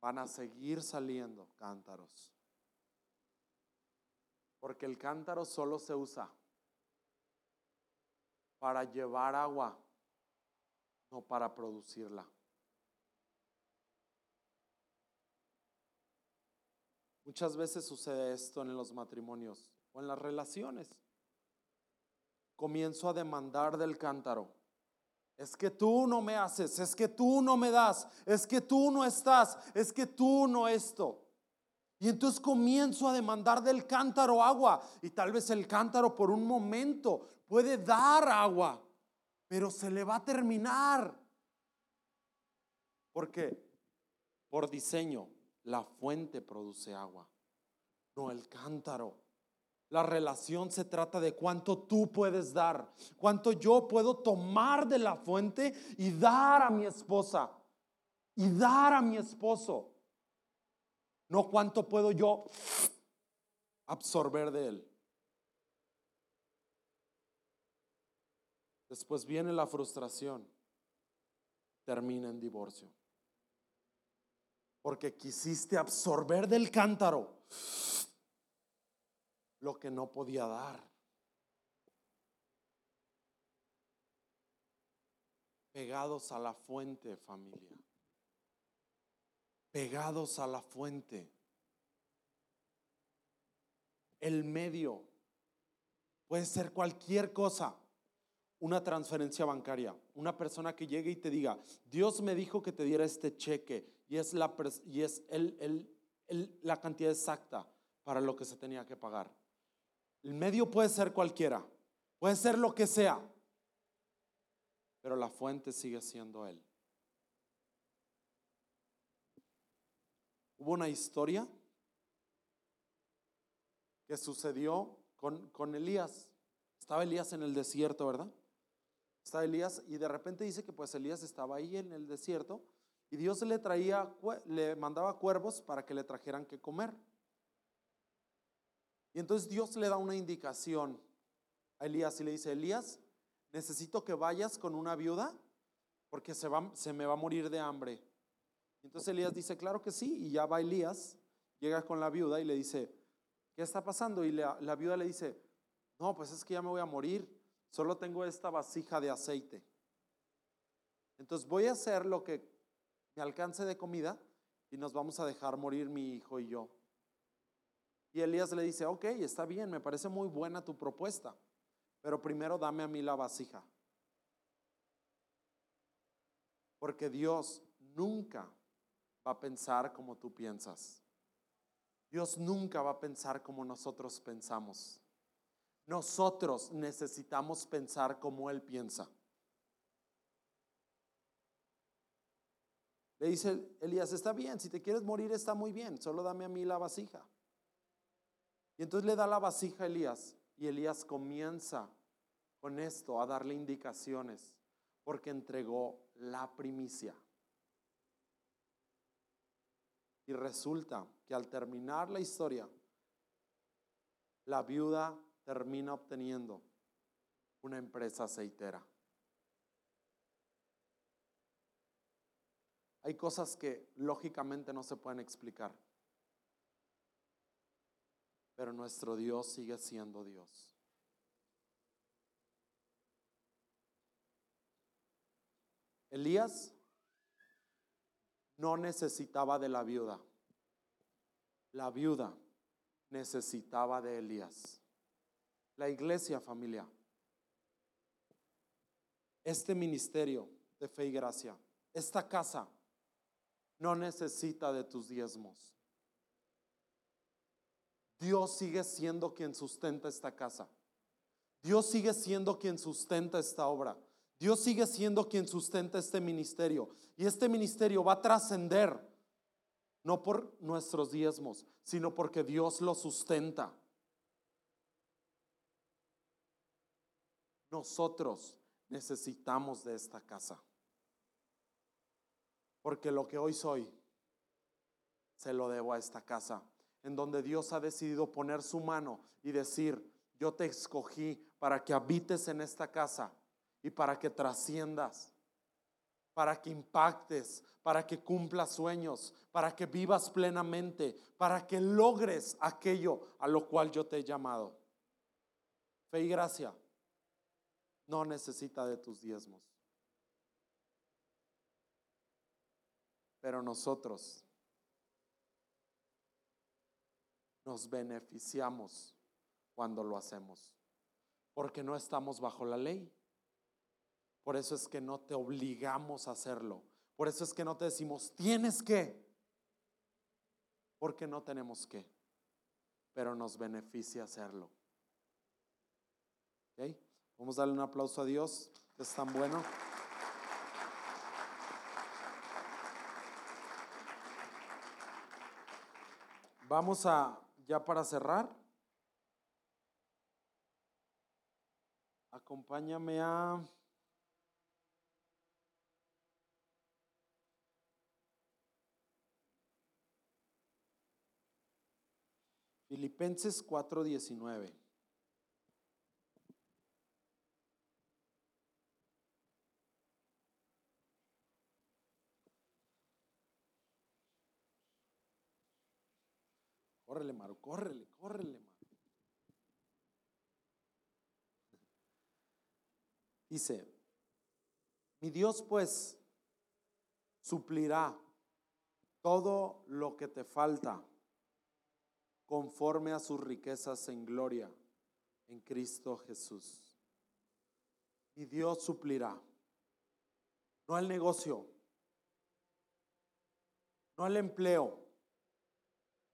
van 0.00 0.16
a 0.16 0.26
seguir 0.26 0.82
saliendo 0.82 1.50
cántaros. 1.58 2.32
Porque 4.60 4.86
el 4.86 4.96
cántaro 4.96 5.44
solo 5.44 5.78
se 5.78 5.94
usa 5.94 6.32
para 8.58 8.84
llevar 8.84 9.34
agua, 9.34 9.78
no 11.10 11.20
para 11.20 11.54
producirla. 11.54 12.26
Muchas 17.26 17.54
veces 17.54 17.86
sucede 17.86 18.32
esto 18.32 18.62
en 18.62 18.74
los 18.74 18.94
matrimonios 18.94 19.70
o 19.92 20.00
en 20.00 20.06
las 20.06 20.18
relaciones 20.18 21.03
comienzo 22.56 23.08
a 23.08 23.12
demandar 23.12 23.76
del 23.76 23.98
cántaro. 23.98 24.48
Es 25.36 25.56
que 25.56 25.70
tú 25.70 26.06
no 26.06 26.22
me 26.22 26.36
haces, 26.36 26.78
es 26.78 26.94
que 26.94 27.08
tú 27.08 27.42
no 27.42 27.56
me 27.56 27.70
das, 27.70 28.06
es 28.24 28.46
que 28.46 28.60
tú 28.60 28.90
no 28.90 29.04
estás, 29.04 29.58
es 29.74 29.92
que 29.92 30.06
tú 30.06 30.46
no 30.46 30.68
esto. 30.68 31.20
Y 31.98 32.08
entonces 32.08 32.38
comienzo 32.38 33.08
a 33.08 33.12
demandar 33.12 33.62
del 33.62 33.86
cántaro 33.86 34.42
agua. 34.42 34.82
Y 35.00 35.10
tal 35.10 35.32
vez 35.32 35.50
el 35.50 35.66
cántaro 35.66 36.14
por 36.14 36.30
un 36.30 36.46
momento 36.46 37.26
puede 37.46 37.78
dar 37.78 38.28
agua, 38.28 38.80
pero 39.48 39.70
se 39.70 39.90
le 39.90 40.04
va 40.04 40.16
a 40.16 40.24
terminar. 40.24 41.18
Porque 43.12 43.58
por 44.50 44.68
diseño 44.68 45.28
la 45.64 45.82
fuente 45.82 46.42
produce 46.42 46.94
agua, 46.94 47.28
no 48.16 48.30
el 48.30 48.48
cántaro. 48.48 49.23
La 49.90 50.02
relación 50.02 50.70
se 50.70 50.84
trata 50.84 51.20
de 51.20 51.34
cuánto 51.34 51.78
tú 51.78 52.10
puedes 52.10 52.52
dar, 52.52 52.92
cuánto 53.16 53.52
yo 53.52 53.86
puedo 53.86 54.16
tomar 54.16 54.88
de 54.88 54.98
la 54.98 55.16
fuente 55.16 55.74
y 55.98 56.10
dar 56.10 56.62
a 56.62 56.70
mi 56.70 56.84
esposa 56.84 57.50
y 58.34 58.50
dar 58.58 58.94
a 58.94 59.02
mi 59.02 59.16
esposo. 59.16 59.92
No 61.28 61.48
cuánto 61.48 61.88
puedo 61.88 62.12
yo 62.12 62.44
absorber 63.86 64.50
de 64.50 64.68
él. 64.68 64.88
Después 68.88 69.24
viene 69.24 69.52
la 69.52 69.66
frustración, 69.66 70.46
termina 71.84 72.30
en 72.30 72.38
divorcio. 72.38 72.88
Porque 74.82 75.16
quisiste 75.16 75.76
absorber 75.76 76.46
del 76.46 76.70
cántaro 76.70 77.44
lo 79.64 79.78
que 79.78 79.90
no 79.90 80.12
podía 80.12 80.46
dar. 80.46 80.78
Pegados 85.72 86.30
a 86.32 86.38
la 86.38 86.52
fuente, 86.52 87.16
familia. 87.16 87.82
Pegados 89.72 90.38
a 90.38 90.46
la 90.46 90.60
fuente. 90.60 91.32
El 94.20 94.44
medio 94.44 95.02
puede 96.28 96.44
ser 96.44 96.72
cualquier 96.72 97.32
cosa. 97.32 97.74
Una 98.60 98.84
transferencia 98.84 99.44
bancaria, 99.44 99.94
una 100.14 100.36
persona 100.36 100.74
que 100.74 100.86
llegue 100.86 101.10
y 101.10 101.16
te 101.16 101.28
diga, 101.28 101.58
Dios 101.84 102.22
me 102.22 102.34
dijo 102.34 102.62
que 102.62 102.72
te 102.72 102.84
diera 102.84 103.04
este 103.04 103.36
cheque 103.36 104.04
y 104.08 104.16
es 104.16 104.32
la, 104.32 104.54
y 104.86 105.02
es 105.02 105.22
la 106.62 106.80
cantidad 106.80 107.10
exacta 107.10 107.66
para 108.04 108.20
lo 108.20 108.36
que 108.36 108.44
se 108.44 108.56
tenía 108.56 108.86
que 108.86 108.96
pagar. 108.96 109.43
El 110.24 110.34
medio 110.34 110.70
puede 110.70 110.88
ser 110.88 111.12
cualquiera, 111.12 111.64
puede 112.18 112.34
ser 112.34 112.58
lo 112.58 112.74
que 112.74 112.86
sea, 112.86 113.20
pero 115.02 115.16
la 115.16 115.28
fuente 115.28 115.70
sigue 115.70 116.00
siendo 116.00 116.46
Él. 116.46 116.60
Hubo 120.56 120.72
una 120.72 120.88
historia 120.88 121.46
que 124.06 124.16
sucedió 124.16 124.96
con, 125.16 125.50
con 125.50 125.74
Elías. 125.74 126.30
Estaba 126.80 127.02
Elías 127.02 127.34
en 127.34 127.42
el 127.42 127.52
desierto, 127.52 128.06
¿verdad? 128.06 128.32
Estaba 129.22 129.44
Elías 129.44 129.82
y 129.86 129.98
de 129.98 130.08
repente 130.08 130.44
dice 130.44 130.64
que 130.64 130.72
pues 130.72 130.94
Elías 130.94 131.22
estaba 131.22 131.56
ahí 131.56 131.76
en 131.76 131.92
el 131.92 132.06
desierto 132.06 132.64
y 133.10 133.16
Dios 133.16 133.42
le 133.42 133.58
traía, 133.58 134.10
le 134.46 134.74
mandaba 134.76 135.18
cuervos 135.18 135.60
para 135.60 135.84
que 135.84 135.92
le 135.92 136.02
trajeran 136.02 136.46
que 136.46 136.58
comer. 136.58 136.94
Y 139.14 139.20
entonces 139.20 139.48
Dios 139.48 139.76
le 139.76 139.88
da 139.88 139.96
una 139.96 140.16
indicación 140.16 141.00
a 141.78 141.86
Elías 141.86 142.20
y 142.20 142.24
le 142.24 142.32
dice, 142.32 142.52
Elías, 142.52 142.98
necesito 143.52 144.04
que 144.04 144.12
vayas 144.12 144.58
con 144.58 144.74
una 144.74 144.96
viuda 144.96 145.32
porque 146.10 146.34
se, 146.34 146.48
me 146.92 147.06
va 147.06 147.12
a 147.12 147.16
morir 147.16 147.48
de 147.48 147.60
hambre. 147.60 148.00
Y 148.82 148.86
entonces 148.86 149.08
Elías 149.08 149.32
dice, 149.32 149.56
claro 149.56 149.80
que 149.80 149.92
sí, 149.92 150.26
y 150.26 150.30
ya 150.32 150.46
va 150.46 150.60
Elías, 150.60 151.16
llega 151.60 151.82
con 151.82 152.00
la 152.00 152.10
viuda 152.10 152.40
y 152.40 152.44
le 152.44 152.54
dice, 152.54 152.92
¿qué 153.54 153.62
está 153.62 153.82
pasando? 153.82 154.24
Y 154.24 154.32
la, 154.32 154.58
la 154.60 154.74
viuda 154.74 154.96
le 154.96 155.06
dice, 155.06 155.40
no, 155.98 156.14
pues 156.14 156.32
es 156.32 156.44
que 156.44 156.54
ya 156.54 156.62
me 156.62 156.68
voy 156.68 156.80
a 156.80 156.84
morir, 156.84 157.26
solo 157.70 157.96
tengo 157.96 158.24
esta 158.24 158.50
vasija 158.50 159.00
de 159.00 159.10
aceite. 159.10 159.64
Entonces 161.18 161.46
voy 161.48 161.66
a 161.66 161.72
hacer 161.72 162.04
lo 162.04 162.24
que 162.24 162.44
me 163.14 163.22
alcance 163.22 163.64
de 163.64 163.76
comida 163.76 164.18
y 164.70 164.76
nos 164.76 164.92
vamos 164.92 165.20
a 165.20 165.26
dejar 165.26 165.56
morir 165.56 165.88
mi 165.88 166.14
hijo 166.14 166.40
y 166.40 166.48
yo. 166.48 166.68
Y 168.14 168.20
Elías 168.20 168.52
le 168.52 168.62
dice, 168.62 168.86
ok, 168.86 169.04
está 169.06 169.44
bien, 169.44 169.68
me 169.68 169.80
parece 169.80 170.08
muy 170.08 170.28
buena 170.28 170.64
tu 170.64 170.78
propuesta, 170.78 171.36
pero 172.00 172.22
primero 172.22 172.56
dame 172.56 172.84
a 172.84 172.88
mí 172.88 173.02
la 173.02 173.16
vasija. 173.16 173.60
Porque 176.78 177.10
Dios 177.10 177.60
nunca 177.80 178.48
va 179.26 179.32
a 179.32 179.40
pensar 179.40 179.92
como 179.92 180.16
tú 180.16 180.32
piensas. 180.32 181.02
Dios 182.08 182.38
nunca 182.38 182.82
va 182.82 182.90
a 182.92 183.00
pensar 183.00 183.42
como 183.42 183.64
nosotros 183.64 184.20
pensamos. 184.20 185.00
Nosotros 185.84 186.70
necesitamos 186.70 187.66
pensar 187.66 188.20
como 188.20 188.48
Él 188.48 188.62
piensa. 188.62 189.10
Le 193.18 193.26
dice 193.26 193.76
Elías, 193.80 194.12
está 194.12 194.32
bien, 194.32 194.60
si 194.60 194.70
te 194.70 194.80
quieres 194.80 195.02
morir 195.02 195.32
está 195.32 195.54
muy 195.54 195.72
bien, 195.72 196.00
solo 196.00 196.22
dame 196.22 196.44
a 196.44 196.48
mí 196.48 196.64
la 196.64 196.78
vasija. 196.78 197.26
Y 198.76 198.82
entonces 198.82 199.06
le 199.06 199.16
da 199.16 199.26
la 199.26 199.38
vasija 199.38 199.84
a 199.84 199.86
Elías 199.86 200.36
y 200.56 200.66
Elías 200.66 201.04
comienza 201.04 201.88
con 202.60 202.78
esto 202.78 203.20
a 203.20 203.26
darle 203.26 203.54
indicaciones 203.54 204.54
porque 205.04 205.30
entregó 205.30 206.00
la 206.16 206.50
primicia. 206.56 207.14
Y 210.26 210.32
resulta 210.32 211.06
que 211.26 211.34
al 211.34 211.48
terminar 211.48 212.10
la 212.10 212.20
historia, 212.20 212.68
la 214.46 214.62
viuda 214.62 215.14
termina 215.44 215.94
obteniendo 215.94 216.62
una 217.62 217.78
empresa 217.78 218.24
aceitera. 218.24 218.84
Hay 223.02 223.14
cosas 223.14 223.56
que 223.56 223.90
lógicamente 223.96 224.72
no 224.72 224.82
se 224.82 224.96
pueden 224.96 225.20
explicar, 225.20 225.70
pero 228.54 228.72
nuestro 228.72 229.16
Dios 229.16 229.52
sigue 229.52 229.76
siendo 229.78 230.24
Dios. 230.24 230.70
Elías 236.10 236.72
no 238.58 238.76
necesitaba 238.76 239.58
de 239.58 239.68
la 239.68 239.82
viuda. 239.82 240.20
La 241.72 241.90
viuda 241.90 242.32
necesitaba 243.10 244.00
de 244.00 244.18
Elías. 244.18 244.80
La 245.76 245.88
iglesia 245.88 246.40
familia. 246.40 246.88
Este 249.42 249.74
ministerio 249.74 250.48
de 250.78 250.86
fe 250.86 251.06
y 251.06 251.10
gracia. 251.10 251.58
Esta 251.92 252.28
casa 252.28 252.68
no 253.80 253.96
necesita 253.96 254.72
de 254.72 254.84
tus 254.84 255.08
diezmos. 255.08 255.74
Dios 258.24 258.56
sigue 258.56 258.82
siendo 258.84 259.34
quien 259.34 259.54
sustenta 259.54 260.08
esta 260.08 260.34
casa. 260.34 260.66
Dios 261.62 261.90
sigue 261.90 262.14
siendo 262.14 262.58
quien 262.58 262.78
sustenta 262.78 263.38
esta 263.38 263.66
obra. 263.66 263.98
Dios 264.38 264.60
sigue 264.60 264.86
siendo 264.86 265.28
quien 265.28 265.46
sustenta 265.46 265.98
este 265.98 266.22
ministerio. 266.22 266.88
Y 267.16 267.26
este 267.26 267.50
ministerio 267.50 268.02
va 268.02 268.14
a 268.14 268.22
trascender, 268.22 268.98
no 270.02 270.22
por 270.22 270.56
nuestros 270.60 271.10
diezmos, 271.10 271.66
sino 271.82 272.14
porque 272.14 272.42
Dios 272.42 272.80
lo 272.80 272.94
sustenta. 272.94 273.70
Nosotros 277.70 278.56
necesitamos 278.88 279.84
de 279.84 279.96
esta 279.96 280.22
casa. 280.22 280.58
Porque 282.80 283.12
lo 283.12 283.28
que 283.28 283.36
hoy 283.36 283.52
soy, 283.52 283.86
se 285.36 285.52
lo 285.52 285.68
debo 285.68 285.92
a 285.92 285.98
esta 285.98 286.22
casa, 286.22 286.62
en 287.04 287.14
donde 287.14 287.42
Dios 287.42 287.72
ha 287.72 287.80
decidido 287.80 288.32
poner 288.32 288.62
su 288.62 288.80
mano 288.80 289.20
y 289.42 289.52
decir, 289.52 290.10
yo 290.40 290.52
te 290.54 290.64
escogí 290.64 291.36
para 291.58 291.84
que 291.84 291.92
habites 291.92 292.48
en 292.48 292.60
esta 292.60 292.90
casa 292.90 293.30
y 293.82 293.90
para 293.90 294.18
que 294.18 294.30
trasciendas, 294.30 295.30
para 296.32 296.60
que 296.60 296.70
impactes, 296.70 297.62
para 297.82 298.06
que 298.06 298.18
cumplas 298.24 298.72
sueños, 298.72 299.34
para 299.52 299.76
que 299.76 299.86
vivas 299.86 300.30
plenamente, 300.30 301.16
para 301.36 301.66
que 301.66 301.80
logres 301.80 302.56
aquello 302.58 303.20
a 303.38 303.46
lo 303.46 303.68
cual 303.68 303.90
yo 303.90 304.06
te 304.06 304.16
he 304.16 304.24
llamado. 304.24 304.74
Fe 306.10 306.22
y 306.22 306.28
gracia 306.28 306.74
no 308.06 308.24
necesita 308.24 308.86
de 308.86 308.96
tus 308.96 309.20
diezmos. 309.20 309.62
Pero 313.40 313.62
nosotros 313.62 314.43
nos 317.64 317.88
beneficiamos 317.88 319.16
cuando 319.74 320.04
lo 320.04 320.16
hacemos, 320.16 320.72
porque 321.54 321.82
no 321.82 321.96
estamos 321.96 322.40
bajo 322.40 322.64
la 322.64 322.76
ley. 322.76 323.12
Por 324.42 324.56
eso 324.56 324.74
es 324.74 324.88
que 324.88 325.00
no 325.00 325.20
te 325.20 325.34
obligamos 325.34 326.28
a 326.28 326.32
hacerlo. 326.32 326.82
Por 327.16 327.28
eso 327.28 327.44
es 327.44 327.54
que 327.54 327.64
no 327.64 327.76
te 327.76 327.86
decimos, 327.86 328.34
tienes 328.34 328.82
que, 328.82 329.24
porque 330.98 331.26
no 331.26 331.42
tenemos 331.42 331.86
que, 331.86 332.06
pero 333.12 333.34
nos 333.34 333.56
beneficia 333.56 334.24
hacerlo. 334.24 334.70
Vamos 337.38 337.58
a 337.58 337.62
darle 337.62 337.74
un 337.74 337.80
aplauso 337.80 338.22
a 338.22 338.24
Dios, 338.24 338.70
es 338.96 339.12
tan 339.14 339.32
bueno. 339.32 339.62
Vamos 346.68 347.04
a, 347.06 347.38
ya 347.66 347.84
para 347.84 348.04
cerrar, 348.04 348.48
acompáñame 352.30 353.20
a... 353.20 353.62
Filipenses 362.86 363.60
4:19. 363.66 364.83
Córrele, 377.14 377.32
Maru, 377.32 377.60
córrele, 377.60 378.08
córrele, 378.18 378.58
Maru. 378.58 378.74
Dice, 383.48 383.88
mi 385.20 385.30
Dios 385.30 385.62
pues 385.62 386.18
suplirá 387.40 388.18
todo 389.22 389.84
lo 389.86 390.16
que 390.16 390.26
te 390.26 390.42
falta 390.42 391.00
conforme 392.46 393.12
a 393.12 393.20
sus 393.20 393.38
riquezas 393.38 394.08
en 394.08 394.26
gloria 394.26 394.68
en 395.46 395.60
Cristo 395.60 396.16
Jesús. 396.16 396.96
Mi 398.34 398.44
Dios 398.44 398.82
suplirá, 398.82 399.40
no 400.88 400.96
al 400.96 401.06
negocio, 401.06 401.64
no 404.16 404.24
al 404.24 404.36
empleo, 404.36 405.03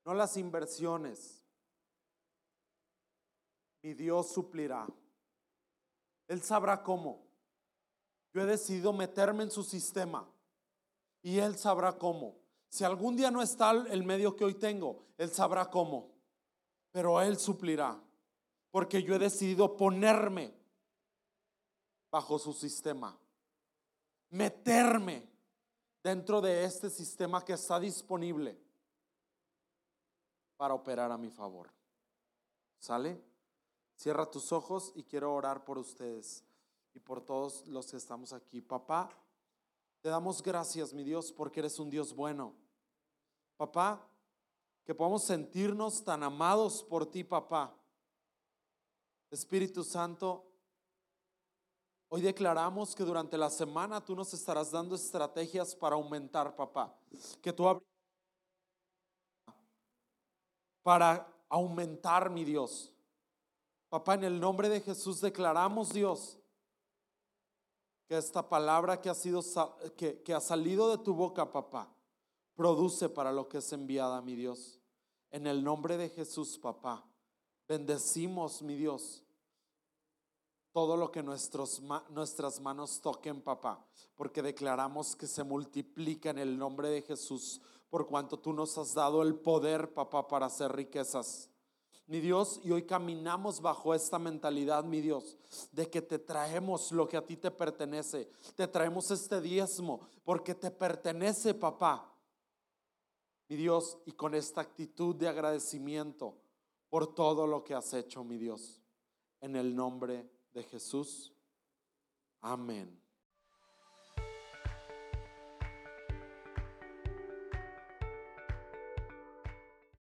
no 0.04 0.14
las 0.14 0.36
inversiones. 0.36 1.42
Mi 3.82 3.94
Dios 3.94 4.32
suplirá. 4.32 4.86
Él 6.28 6.42
sabrá 6.42 6.82
cómo. 6.82 7.26
Yo 8.32 8.42
he 8.42 8.46
decidido 8.46 8.92
meterme 8.92 9.44
en 9.44 9.50
su 9.50 9.64
sistema 9.64 10.28
y 11.22 11.38
Él 11.38 11.56
sabrá 11.56 11.92
cómo. 11.98 12.38
Si 12.68 12.84
algún 12.84 13.16
día 13.16 13.30
no 13.30 13.42
está 13.42 13.70
el 13.72 14.04
medio 14.04 14.36
que 14.36 14.44
hoy 14.44 14.54
tengo, 14.54 15.04
Él 15.18 15.30
sabrá 15.30 15.68
cómo. 15.68 16.12
Pero 16.92 17.20
Él 17.20 17.38
suplirá. 17.38 18.00
Porque 18.70 19.02
yo 19.02 19.16
he 19.16 19.18
decidido 19.18 19.76
ponerme 19.76 20.54
bajo 22.10 22.38
su 22.38 22.52
sistema. 22.52 23.18
Meterme 24.30 25.28
dentro 26.02 26.40
de 26.40 26.64
este 26.64 26.88
sistema 26.88 27.44
que 27.44 27.54
está 27.54 27.80
disponible 27.80 28.56
para 30.60 30.74
operar 30.74 31.10
a 31.10 31.16
mi 31.16 31.30
favor. 31.30 31.70
¿Sale? 32.78 33.18
Cierra 33.96 34.30
tus 34.30 34.52
ojos 34.52 34.92
y 34.94 35.04
quiero 35.04 35.32
orar 35.32 35.64
por 35.64 35.78
ustedes 35.78 36.44
y 36.92 37.00
por 37.00 37.22
todos 37.22 37.66
los 37.66 37.90
que 37.90 37.96
estamos 37.96 38.34
aquí. 38.34 38.60
Papá, 38.60 39.08
te 40.02 40.10
damos 40.10 40.42
gracias, 40.42 40.92
mi 40.92 41.02
Dios, 41.02 41.32
porque 41.32 41.60
eres 41.60 41.78
un 41.78 41.88
Dios 41.88 42.14
bueno. 42.14 42.52
Papá, 43.56 44.06
que 44.84 44.94
podamos 44.94 45.22
sentirnos 45.22 46.04
tan 46.04 46.22
amados 46.22 46.82
por 46.82 47.10
ti, 47.10 47.24
papá. 47.24 47.74
Espíritu 49.30 49.82
Santo, 49.82 50.44
hoy 52.10 52.20
declaramos 52.20 52.94
que 52.94 53.04
durante 53.04 53.38
la 53.38 53.48
semana 53.48 54.04
tú 54.04 54.14
nos 54.14 54.34
estarás 54.34 54.70
dando 54.70 54.94
estrategias 54.94 55.74
para 55.74 55.96
aumentar, 55.96 56.54
papá. 56.54 56.94
Que 57.40 57.50
tú 57.50 57.66
para 60.90 61.24
aumentar, 61.48 62.30
mi 62.30 62.44
Dios. 62.44 62.92
Papá, 63.88 64.14
en 64.14 64.24
el 64.24 64.40
nombre 64.40 64.68
de 64.68 64.80
Jesús 64.80 65.20
declaramos, 65.20 65.92
Dios, 65.92 66.36
que 68.08 68.16
esta 68.16 68.48
palabra 68.48 69.00
que 69.00 69.08
ha, 69.08 69.14
sido, 69.14 69.40
que, 69.96 70.20
que 70.24 70.34
ha 70.34 70.40
salido 70.40 70.90
de 70.90 70.98
tu 70.98 71.14
boca, 71.14 71.52
papá, 71.52 71.88
produce 72.56 73.08
para 73.08 73.30
lo 73.30 73.48
que 73.48 73.58
es 73.58 73.72
enviada, 73.72 74.20
mi 74.20 74.34
Dios. 74.34 74.80
En 75.30 75.46
el 75.46 75.62
nombre 75.62 75.96
de 75.96 76.08
Jesús, 76.08 76.58
papá, 76.58 77.04
bendecimos, 77.68 78.60
mi 78.60 78.74
Dios, 78.74 79.22
todo 80.72 80.96
lo 80.96 81.12
que 81.12 81.22
nuestras 81.22 82.60
manos 82.60 83.00
toquen, 83.00 83.42
papá, 83.42 83.86
porque 84.16 84.42
declaramos 84.42 85.14
que 85.14 85.28
se 85.28 85.44
multiplica 85.44 86.30
en 86.30 86.38
el 86.38 86.58
nombre 86.58 86.88
de 86.88 87.02
Jesús, 87.02 87.60
por 87.90 88.06
cuanto 88.06 88.38
tú 88.38 88.52
nos 88.52 88.78
has 88.78 88.94
dado 88.94 89.22
el 89.22 89.34
poder, 89.34 89.92
papá, 89.92 90.26
para 90.26 90.46
hacer 90.46 90.72
riquezas. 90.72 91.50
Mi 92.06 92.20
Dios, 92.20 92.60
y 92.64 92.72
hoy 92.72 92.84
caminamos 92.84 93.60
bajo 93.60 93.94
esta 93.94 94.18
mentalidad, 94.18 94.82
mi 94.84 95.00
Dios, 95.00 95.36
de 95.70 95.88
que 95.88 96.02
te 96.02 96.18
traemos 96.18 96.90
lo 96.90 97.06
que 97.06 97.16
a 97.16 97.24
ti 97.24 97.36
te 97.36 97.50
pertenece. 97.50 98.28
Te 98.56 98.66
traemos 98.66 99.10
este 99.10 99.40
diezmo 99.40 100.00
porque 100.24 100.54
te 100.54 100.70
pertenece, 100.70 101.54
papá. 101.54 102.12
Mi 103.48 103.56
Dios, 103.56 103.98
y 104.06 104.12
con 104.12 104.34
esta 104.34 104.60
actitud 104.60 105.14
de 105.14 105.28
agradecimiento 105.28 106.34
por 106.88 107.14
todo 107.14 107.46
lo 107.46 107.62
que 107.62 107.74
has 107.74 107.92
hecho, 107.94 108.24
mi 108.24 108.38
Dios. 108.38 108.80
En 109.40 109.56
el 109.56 109.74
nombre 109.74 110.28
de 110.52 110.64
Jesús. 110.64 111.32
Amén. 112.40 112.99